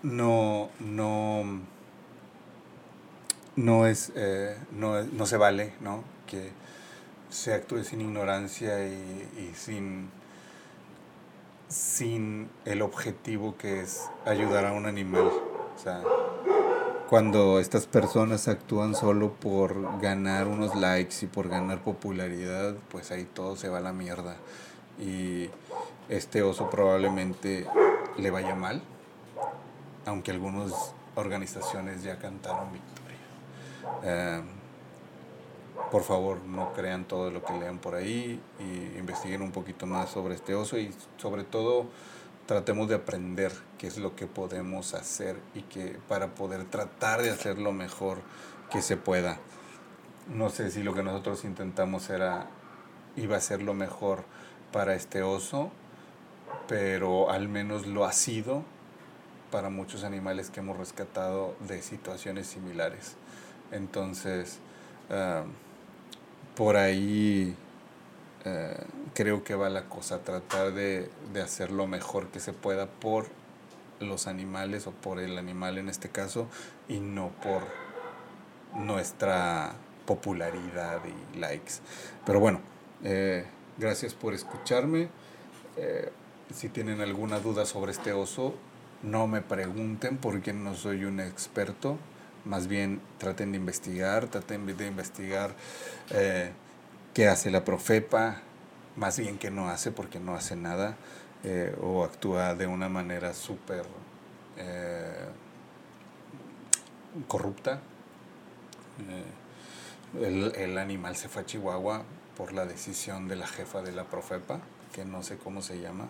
no, 0.02 0.70
no 0.78 1.73
no 3.56 3.86
es, 3.86 4.12
eh, 4.16 4.56
no, 4.72 5.02
no, 5.02 5.26
se 5.26 5.36
vale, 5.36 5.74
¿no? 5.80 6.02
Que 6.26 6.50
se 7.28 7.54
actúe 7.54 7.84
sin 7.84 8.00
ignorancia 8.00 8.84
y, 8.86 9.52
sin, 9.54 10.10
sin 11.68 12.48
el 12.64 12.82
objetivo 12.82 13.56
que 13.56 13.80
es 13.80 14.08
ayudar 14.24 14.66
a 14.66 14.72
un 14.72 14.86
animal. 14.86 15.26
O 15.26 15.78
sea, 15.82 16.02
cuando 17.08 17.60
estas 17.60 17.86
personas 17.86 18.48
actúan 18.48 18.94
solo 18.94 19.32
por 19.32 20.00
ganar 20.00 20.48
unos 20.48 20.74
likes 20.74 21.16
y 21.22 21.26
por 21.26 21.48
ganar 21.48 21.82
popularidad, 21.82 22.74
pues 22.90 23.10
ahí 23.10 23.24
todo 23.24 23.56
se 23.56 23.68
va 23.68 23.78
a 23.78 23.82
la 23.82 23.92
mierda. 23.92 24.36
Y 24.98 25.50
este 26.08 26.42
oso 26.42 26.70
probablemente 26.70 27.66
le 28.16 28.30
vaya 28.30 28.54
mal, 28.54 28.82
aunque 30.06 30.30
algunas 30.30 30.94
organizaciones 31.16 32.02
ya 32.02 32.18
cantaron. 32.18 32.68
Eh, 34.02 34.42
por 35.90 36.02
favor, 36.02 36.38
no 36.44 36.72
crean 36.72 37.04
todo 37.04 37.30
lo 37.30 37.44
que 37.44 37.52
lean 37.52 37.78
por 37.78 37.94
ahí 37.94 38.40
y 38.58 38.98
investiguen 38.98 39.42
un 39.42 39.52
poquito 39.52 39.86
más 39.86 40.10
sobre 40.10 40.34
este 40.34 40.54
oso 40.54 40.78
y 40.78 40.94
sobre 41.18 41.44
todo 41.44 41.86
tratemos 42.46 42.88
de 42.88 42.96
aprender 42.96 43.52
qué 43.78 43.86
es 43.86 43.98
lo 43.98 44.16
que 44.16 44.26
podemos 44.26 44.94
hacer 44.94 45.36
y 45.54 45.62
que 45.62 45.98
para 46.08 46.34
poder 46.34 46.64
tratar 46.64 47.22
de 47.22 47.30
hacer 47.30 47.58
lo 47.58 47.72
mejor 47.72 48.18
que 48.70 48.82
se 48.82 48.96
pueda. 48.96 49.38
No 50.28 50.50
sé 50.50 50.70
si 50.70 50.82
lo 50.82 50.94
que 50.94 51.02
nosotros 51.02 51.44
intentamos 51.44 52.10
era 52.10 52.46
iba 53.16 53.36
a 53.36 53.40
ser 53.40 53.62
lo 53.62 53.74
mejor 53.74 54.24
para 54.72 54.94
este 54.94 55.22
oso, 55.22 55.70
pero 56.66 57.30
al 57.30 57.48
menos 57.48 57.86
lo 57.86 58.04
ha 58.04 58.12
sido 58.12 58.64
para 59.50 59.70
muchos 59.70 60.02
animales 60.02 60.50
que 60.50 60.60
hemos 60.60 60.76
rescatado 60.76 61.54
de 61.60 61.80
situaciones 61.82 62.48
similares. 62.48 63.16
Entonces, 63.72 64.58
por 66.54 66.76
ahí 66.76 67.56
ah, 68.44 68.74
creo 69.14 69.44
que 69.44 69.54
va 69.54 69.68
la 69.70 69.88
cosa, 69.88 70.20
tratar 70.22 70.72
de, 70.72 71.10
hacer 71.42 71.70
lo 71.70 71.86
mejor 71.86 72.28
que 72.28 72.40
se 72.40 72.52
pueda 72.52 72.86
por 72.86 73.26
los 74.00 74.26
animales 74.26 74.86
o 74.86 74.92
por 74.92 75.20
el 75.20 75.38
animal 75.38 75.78
en 75.78 75.88
este 75.88 76.08
caso 76.08 76.48
y 76.88 77.00
no 77.00 77.30
por 77.42 77.62
nuestra 78.74 79.72
popularidad 80.06 81.00
y 81.04 81.38
likes. 81.38 81.74
Pero 82.26 82.40
bueno, 82.40 82.60
eh, 83.02 83.44
gracias 83.78 84.14
por 84.14 84.34
escucharme. 84.34 85.08
Eh, 85.76 86.10
si 86.52 86.68
tienen 86.68 87.00
alguna 87.00 87.40
duda 87.40 87.66
sobre 87.66 87.92
este 87.92 88.12
oso, 88.12 88.54
no 89.02 89.26
me 89.26 89.42
pregunten 89.42 90.18
porque 90.18 90.52
no 90.52 90.74
soy 90.74 91.04
un 91.04 91.20
experto 91.20 91.98
más 92.44 92.66
bien 92.66 93.00
traten 93.18 93.52
de 93.52 93.58
investigar, 93.58 94.26
traten 94.26 94.66
de 94.66 94.86
investigar 94.86 95.54
eh, 96.10 96.52
qué 97.14 97.28
hace 97.28 97.50
la 97.50 97.64
Profepa, 97.64 98.42
más 98.96 99.18
bien 99.18 99.38
qué 99.38 99.50
no 99.50 99.68
hace 99.68 99.90
porque 99.90 100.20
no 100.20 100.34
hace 100.34 100.56
nada. 100.56 100.96
eh, 101.44 101.76
o 101.82 102.04
actúa 102.04 102.54
de 102.54 102.66
una 102.66 102.88
manera 102.88 103.34
súper 103.34 103.84
eh, 104.56 105.26
corrupta. 107.28 107.80
Eh, 109.08 110.24
el, 110.26 110.54
el, 110.56 110.78
animal 110.78 111.16
se 111.16 111.28
fue 111.28 111.42
a 111.42 111.46
Chihuahua 111.46 112.04
por 112.36 112.52
la 112.52 112.64
decisión 112.64 113.28
de 113.28 113.36
la 113.36 113.46
jefa 113.46 113.82
de 113.82 113.92
la 113.92 114.04
Profepa, 114.04 114.60
que 114.92 115.04
no 115.04 115.22
sé 115.22 115.36
cómo 115.36 115.60
se 115.60 115.80
llama. 115.80 116.08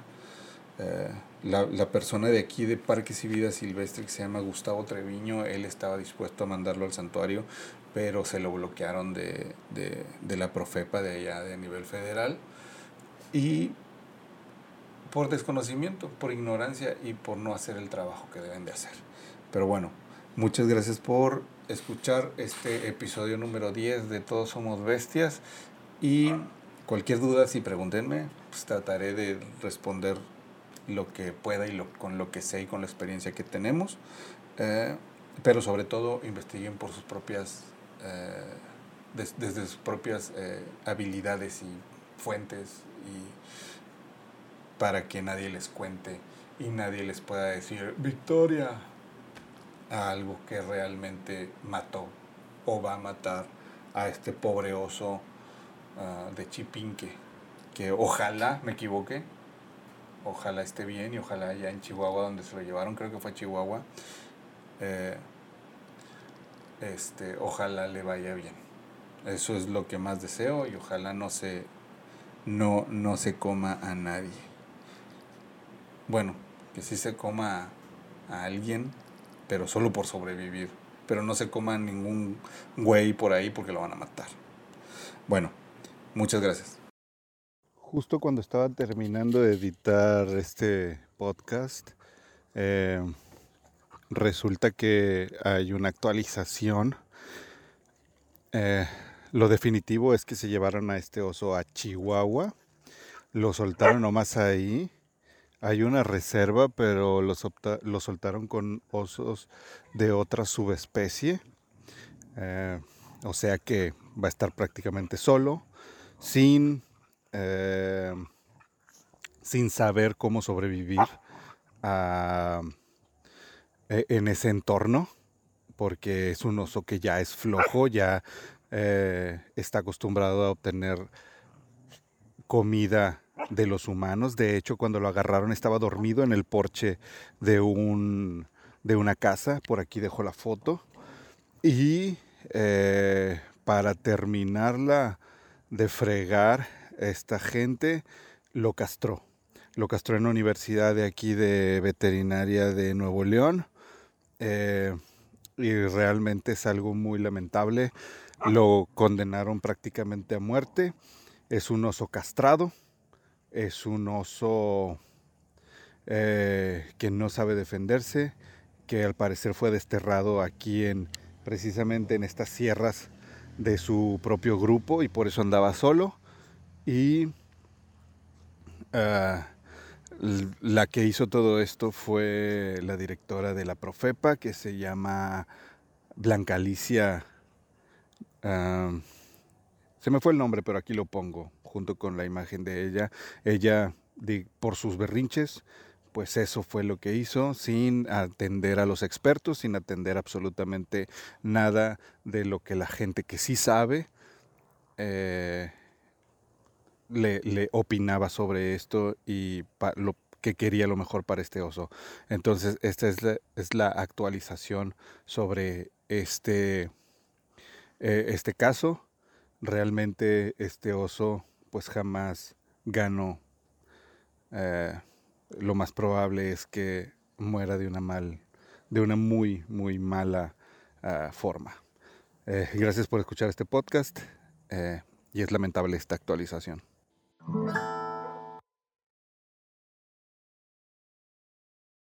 Eh, 0.78 1.08
la, 1.44 1.66
la, 1.66 1.90
persona 1.90 2.28
de 2.28 2.38
aquí 2.40 2.64
de 2.64 2.76
Parques 2.76 3.22
y 3.24 3.28
Vida 3.28 3.52
Silvestre 3.52 4.04
que 4.04 4.10
se 4.10 4.22
llama 4.22 4.40
Gustavo 4.40 4.84
Treviño, 4.84 5.44
él 5.44 5.64
estaba 5.64 5.96
dispuesto 5.96 6.44
a 6.44 6.46
mandarlo 6.48 6.84
al 6.84 6.92
santuario, 6.92 7.44
pero 7.92 8.24
se 8.24 8.40
lo 8.40 8.50
bloquearon 8.50 9.14
de, 9.14 9.54
de, 9.70 10.04
de 10.20 10.36
la 10.36 10.52
Profepa 10.52 11.00
de 11.00 11.18
allá 11.20 11.42
de 11.42 11.56
nivel 11.56 11.84
federal. 11.84 12.38
Y 13.32 13.70
por 15.12 15.28
desconocimiento, 15.28 16.08
por 16.08 16.32
ignorancia 16.32 16.96
y 17.04 17.14
por 17.14 17.36
no 17.36 17.54
hacer 17.54 17.76
el 17.76 17.88
trabajo 17.88 18.26
que 18.32 18.40
deben 18.40 18.64
de 18.64 18.72
hacer. 18.72 18.90
Pero 19.52 19.68
bueno, 19.68 19.90
muchas 20.34 20.66
gracias 20.66 20.98
por 20.98 21.42
escuchar 21.68 22.32
este 22.36 22.88
episodio 22.88 23.38
número 23.38 23.70
10 23.70 24.08
de 24.08 24.18
Todos 24.18 24.50
Somos 24.50 24.82
Bestias 24.84 25.40
y 26.02 26.32
cualquier 26.86 27.20
duda, 27.20 27.46
si 27.46 27.60
pregúntenme, 27.60 28.28
pues 28.50 28.64
trataré 28.64 29.14
de 29.14 29.38
responder 29.62 30.18
lo 30.88 31.12
que 31.12 31.32
pueda 31.32 31.66
y 31.66 31.72
lo, 31.72 31.90
con 31.94 32.18
lo 32.18 32.30
que 32.30 32.42
sé 32.42 32.62
y 32.62 32.66
con 32.66 32.80
la 32.80 32.86
experiencia 32.86 33.32
que 33.32 33.44
tenemos. 33.44 33.98
Eh, 34.58 34.96
pero 35.42 35.60
sobre 35.60 35.84
todo 35.84 36.20
investiguen 36.24 36.74
por 36.74 36.92
sus 36.92 37.02
propias, 37.02 37.64
eh, 38.02 38.44
des, 39.14 39.34
desde 39.38 39.66
sus 39.66 39.76
propias 39.76 40.32
eh, 40.36 40.64
habilidades 40.84 41.62
y 41.62 42.22
fuentes 42.22 42.82
y 43.06 44.78
para 44.78 45.08
que 45.08 45.22
nadie 45.22 45.50
les 45.50 45.68
cuente 45.68 46.20
y 46.58 46.68
nadie 46.68 47.02
les 47.02 47.20
pueda 47.20 47.46
decir 47.46 47.94
victoria 47.98 48.70
a 49.90 50.10
algo 50.10 50.36
que 50.48 50.60
realmente 50.60 51.50
mató 51.62 52.06
o 52.66 52.80
va 52.80 52.94
a 52.94 52.98
matar 52.98 53.46
a 53.92 54.08
este 54.08 54.32
pobre 54.32 54.72
oso 54.72 55.20
uh, 55.96 56.34
de 56.34 56.48
Chipinque 56.48 57.10
que 57.74 57.92
ojalá 57.92 58.60
me 58.62 58.72
equivoque 58.72 59.22
ojalá 60.24 60.62
esté 60.62 60.84
bien 60.84 61.14
y 61.14 61.18
ojalá 61.18 61.52
ya 61.54 61.70
en 61.70 61.80
Chihuahua 61.80 62.22
donde 62.22 62.42
se 62.42 62.56
lo 62.56 62.62
llevaron, 62.62 62.94
creo 62.94 63.10
que 63.10 63.18
fue 63.18 63.34
Chihuahua, 63.34 63.82
eh, 64.80 65.16
este, 66.80 67.36
ojalá 67.38 67.86
le 67.88 68.02
vaya 68.02 68.34
bien. 68.34 68.54
Eso 69.26 69.56
es 69.56 69.68
lo 69.68 69.86
que 69.86 69.98
más 69.98 70.20
deseo 70.20 70.66
y 70.66 70.74
ojalá 70.74 71.14
no 71.14 71.30
se, 71.30 71.64
no, 72.44 72.86
no 72.88 73.16
se 73.16 73.36
coma 73.36 73.78
a 73.82 73.94
nadie. 73.94 74.30
Bueno, 76.08 76.34
que 76.74 76.82
sí 76.82 76.96
se 76.96 77.16
coma 77.16 77.68
a, 78.30 78.44
alguien, 78.44 78.90
pero 79.48 79.66
solo 79.66 79.92
por 79.92 80.06
sobrevivir. 80.06 80.68
Pero 81.06 81.22
no 81.22 81.34
se 81.34 81.50
coma 81.50 81.74
a 81.74 81.78
ningún 81.78 82.38
güey 82.76 83.12
por 83.12 83.32
ahí 83.32 83.50
porque 83.50 83.72
lo 83.72 83.80
van 83.80 83.92
a 83.92 83.96
matar. 83.96 84.26
Bueno, 85.26 85.50
muchas 86.14 86.40
gracias 86.40 86.83
justo 87.94 88.18
cuando 88.18 88.40
estaba 88.40 88.68
terminando 88.70 89.40
de 89.40 89.54
editar 89.54 90.26
este 90.30 90.98
podcast, 91.16 91.92
eh, 92.56 93.00
resulta 94.10 94.72
que 94.72 95.30
hay 95.44 95.72
una 95.72 95.90
actualización. 95.90 96.96
Eh, 98.50 98.84
lo 99.30 99.46
definitivo 99.48 100.12
es 100.12 100.24
que 100.24 100.34
se 100.34 100.48
llevaron 100.48 100.90
a 100.90 100.96
este 100.96 101.22
oso 101.22 101.54
a 101.54 101.62
Chihuahua, 101.62 102.56
lo 103.32 103.52
soltaron 103.52 104.02
nomás 104.02 104.38
ahí. 104.38 104.90
Hay 105.60 105.84
una 105.84 106.02
reserva, 106.02 106.68
pero 106.68 107.22
lo, 107.22 107.34
lo 107.82 108.00
soltaron 108.00 108.48
con 108.48 108.82
osos 108.90 109.48
de 109.92 110.10
otra 110.10 110.46
subespecie. 110.46 111.40
Eh, 112.38 112.80
o 113.22 113.34
sea 113.34 113.58
que 113.58 113.94
va 114.20 114.26
a 114.26 114.30
estar 114.30 114.52
prácticamente 114.52 115.16
solo, 115.16 115.62
sin 116.18 116.82
eh, 117.34 118.14
sin 119.42 119.68
saber 119.68 120.16
cómo 120.16 120.40
sobrevivir 120.40 121.00
a, 121.82 122.62
e, 123.88 124.06
en 124.08 124.28
ese 124.28 124.48
entorno, 124.48 125.08
porque 125.76 126.30
es 126.30 126.44
un 126.44 126.58
oso 126.60 126.82
que 126.82 127.00
ya 127.00 127.20
es 127.20 127.34
flojo, 127.34 127.88
ya 127.88 128.22
eh, 128.70 129.40
está 129.56 129.80
acostumbrado 129.80 130.44
a 130.44 130.50
obtener 130.50 131.08
comida 132.46 133.20
de 133.50 133.66
los 133.66 133.88
humanos. 133.88 134.36
De 134.36 134.56
hecho, 134.56 134.76
cuando 134.76 135.00
lo 135.00 135.08
agarraron 135.08 135.52
estaba 135.52 135.78
dormido 135.78 136.22
en 136.22 136.32
el 136.32 136.44
porche 136.44 136.98
de, 137.40 137.60
un, 137.60 138.46
de 138.82 138.96
una 138.96 139.14
casa. 139.16 139.60
Por 139.66 139.80
aquí 139.80 140.00
dejo 140.00 140.22
la 140.22 140.32
foto. 140.32 140.86
Y 141.62 142.16
eh, 142.50 143.40
para 143.64 143.94
terminarla 143.94 145.18
de 145.70 145.88
fregar, 145.88 146.66
esta 146.98 147.38
gente 147.38 148.04
lo 148.52 148.72
castró. 148.72 149.22
Lo 149.76 149.88
castró 149.88 150.16
en 150.16 150.24
la 150.24 150.30
universidad 150.30 150.94
de 150.94 151.04
aquí 151.04 151.34
de 151.34 151.80
veterinaria 151.80 152.66
de 152.66 152.94
Nuevo 152.94 153.24
León. 153.24 153.66
Eh, 154.38 154.96
y 155.56 155.72
realmente 155.86 156.52
es 156.52 156.66
algo 156.66 156.94
muy 156.94 157.18
lamentable. 157.18 157.92
Lo 158.46 158.88
condenaron 158.94 159.60
prácticamente 159.60 160.36
a 160.36 160.40
muerte. 160.40 160.94
Es 161.48 161.70
un 161.70 161.84
oso 161.84 162.06
castrado. 162.06 162.72
Es 163.50 163.86
un 163.86 164.06
oso 164.08 164.98
eh, 166.06 166.92
que 166.98 167.10
no 167.10 167.28
sabe 167.28 167.54
defenderse. 167.54 168.32
Que 168.86 169.04
al 169.04 169.14
parecer 169.14 169.54
fue 169.54 169.70
desterrado 169.70 170.42
aquí 170.42 170.84
en 170.84 171.08
precisamente 171.44 172.14
en 172.14 172.24
estas 172.24 172.48
sierras 172.48 173.08
de 173.58 173.78
su 173.78 174.18
propio 174.22 174.58
grupo 174.58 175.02
y 175.02 175.08
por 175.08 175.28
eso 175.28 175.42
andaba 175.42 175.74
solo. 175.74 176.16
Y 176.86 177.26
uh, 178.92 179.42
la 180.60 180.86
que 180.86 181.04
hizo 181.04 181.26
todo 181.26 181.60
esto 181.60 181.92
fue 181.92 182.78
la 182.82 182.96
directora 182.96 183.54
de 183.54 183.64
la 183.64 183.74
Profepa, 183.74 184.36
que 184.36 184.52
se 184.52 184.76
llama 184.76 185.46
Blanca 186.16 186.56
Alicia. 186.56 187.24
Uh, 188.42 189.00
se 190.00 190.10
me 190.10 190.20
fue 190.20 190.32
el 190.32 190.38
nombre, 190.38 190.62
pero 190.62 190.78
aquí 190.78 190.92
lo 190.92 191.06
pongo, 191.06 191.50
junto 191.62 191.94
con 191.96 192.16
la 192.16 192.26
imagen 192.26 192.62
de 192.64 192.86
ella. 192.86 193.10
Ella, 193.44 193.94
por 194.60 194.76
sus 194.76 194.98
berrinches, 194.98 195.64
pues 196.12 196.36
eso 196.36 196.62
fue 196.62 196.84
lo 196.84 196.98
que 196.98 197.14
hizo, 197.14 197.54
sin 197.54 198.08
atender 198.08 198.78
a 198.78 198.86
los 198.86 199.02
expertos, 199.02 199.58
sin 199.58 199.74
atender 199.74 200.16
absolutamente 200.16 201.08
nada 201.42 201.98
de 202.24 202.44
lo 202.44 202.60
que 202.60 202.76
la 202.76 202.86
gente 202.86 203.24
que 203.24 203.38
sí 203.38 203.56
sabe. 203.56 204.08
Eh, 204.98 205.72
le, 207.08 207.68
opinaba 207.72 208.28
sobre 208.28 208.74
esto 208.74 209.16
y 209.26 209.64
lo 209.96 210.16
que 210.40 210.54
quería 210.54 210.86
lo 210.86 210.96
mejor 210.96 211.24
para 211.24 211.40
este 211.40 211.62
oso. 211.62 211.88
Entonces, 212.28 212.78
esta 212.82 213.08
es 213.08 213.74
la, 213.74 213.88
actualización 213.88 214.94
sobre 215.24 215.90
este, 216.08 216.90
eh, 218.00 218.26
este 218.28 218.52
caso. 218.52 219.06
Realmente 219.62 220.54
este 220.58 220.92
oso 220.92 221.46
pues 221.70 221.88
jamás 221.88 222.56
ganó. 222.84 223.40
Eh, 224.50 224.92
lo 225.58 225.74
más 225.74 225.92
probable 225.92 226.52
es 226.52 226.66
que 226.66 227.12
muera 227.38 227.78
de 227.78 227.86
una 227.86 228.00
mal, 228.00 228.40
de 228.90 229.00
una 229.00 229.16
muy, 229.16 229.64
muy 229.68 229.98
mala 229.98 230.54
ah, 231.02 231.30
forma. 231.32 231.74
Eh, 232.44 232.68
gracias 232.74 233.06
por 233.06 233.18
escuchar 233.20 233.48
este 233.48 233.64
podcast 233.64 234.20
y 235.32 235.40
es 235.40 235.52
lamentable 235.52 235.96
esta 235.96 236.16
actualización. 236.16 236.82
嗯。 237.46 238.03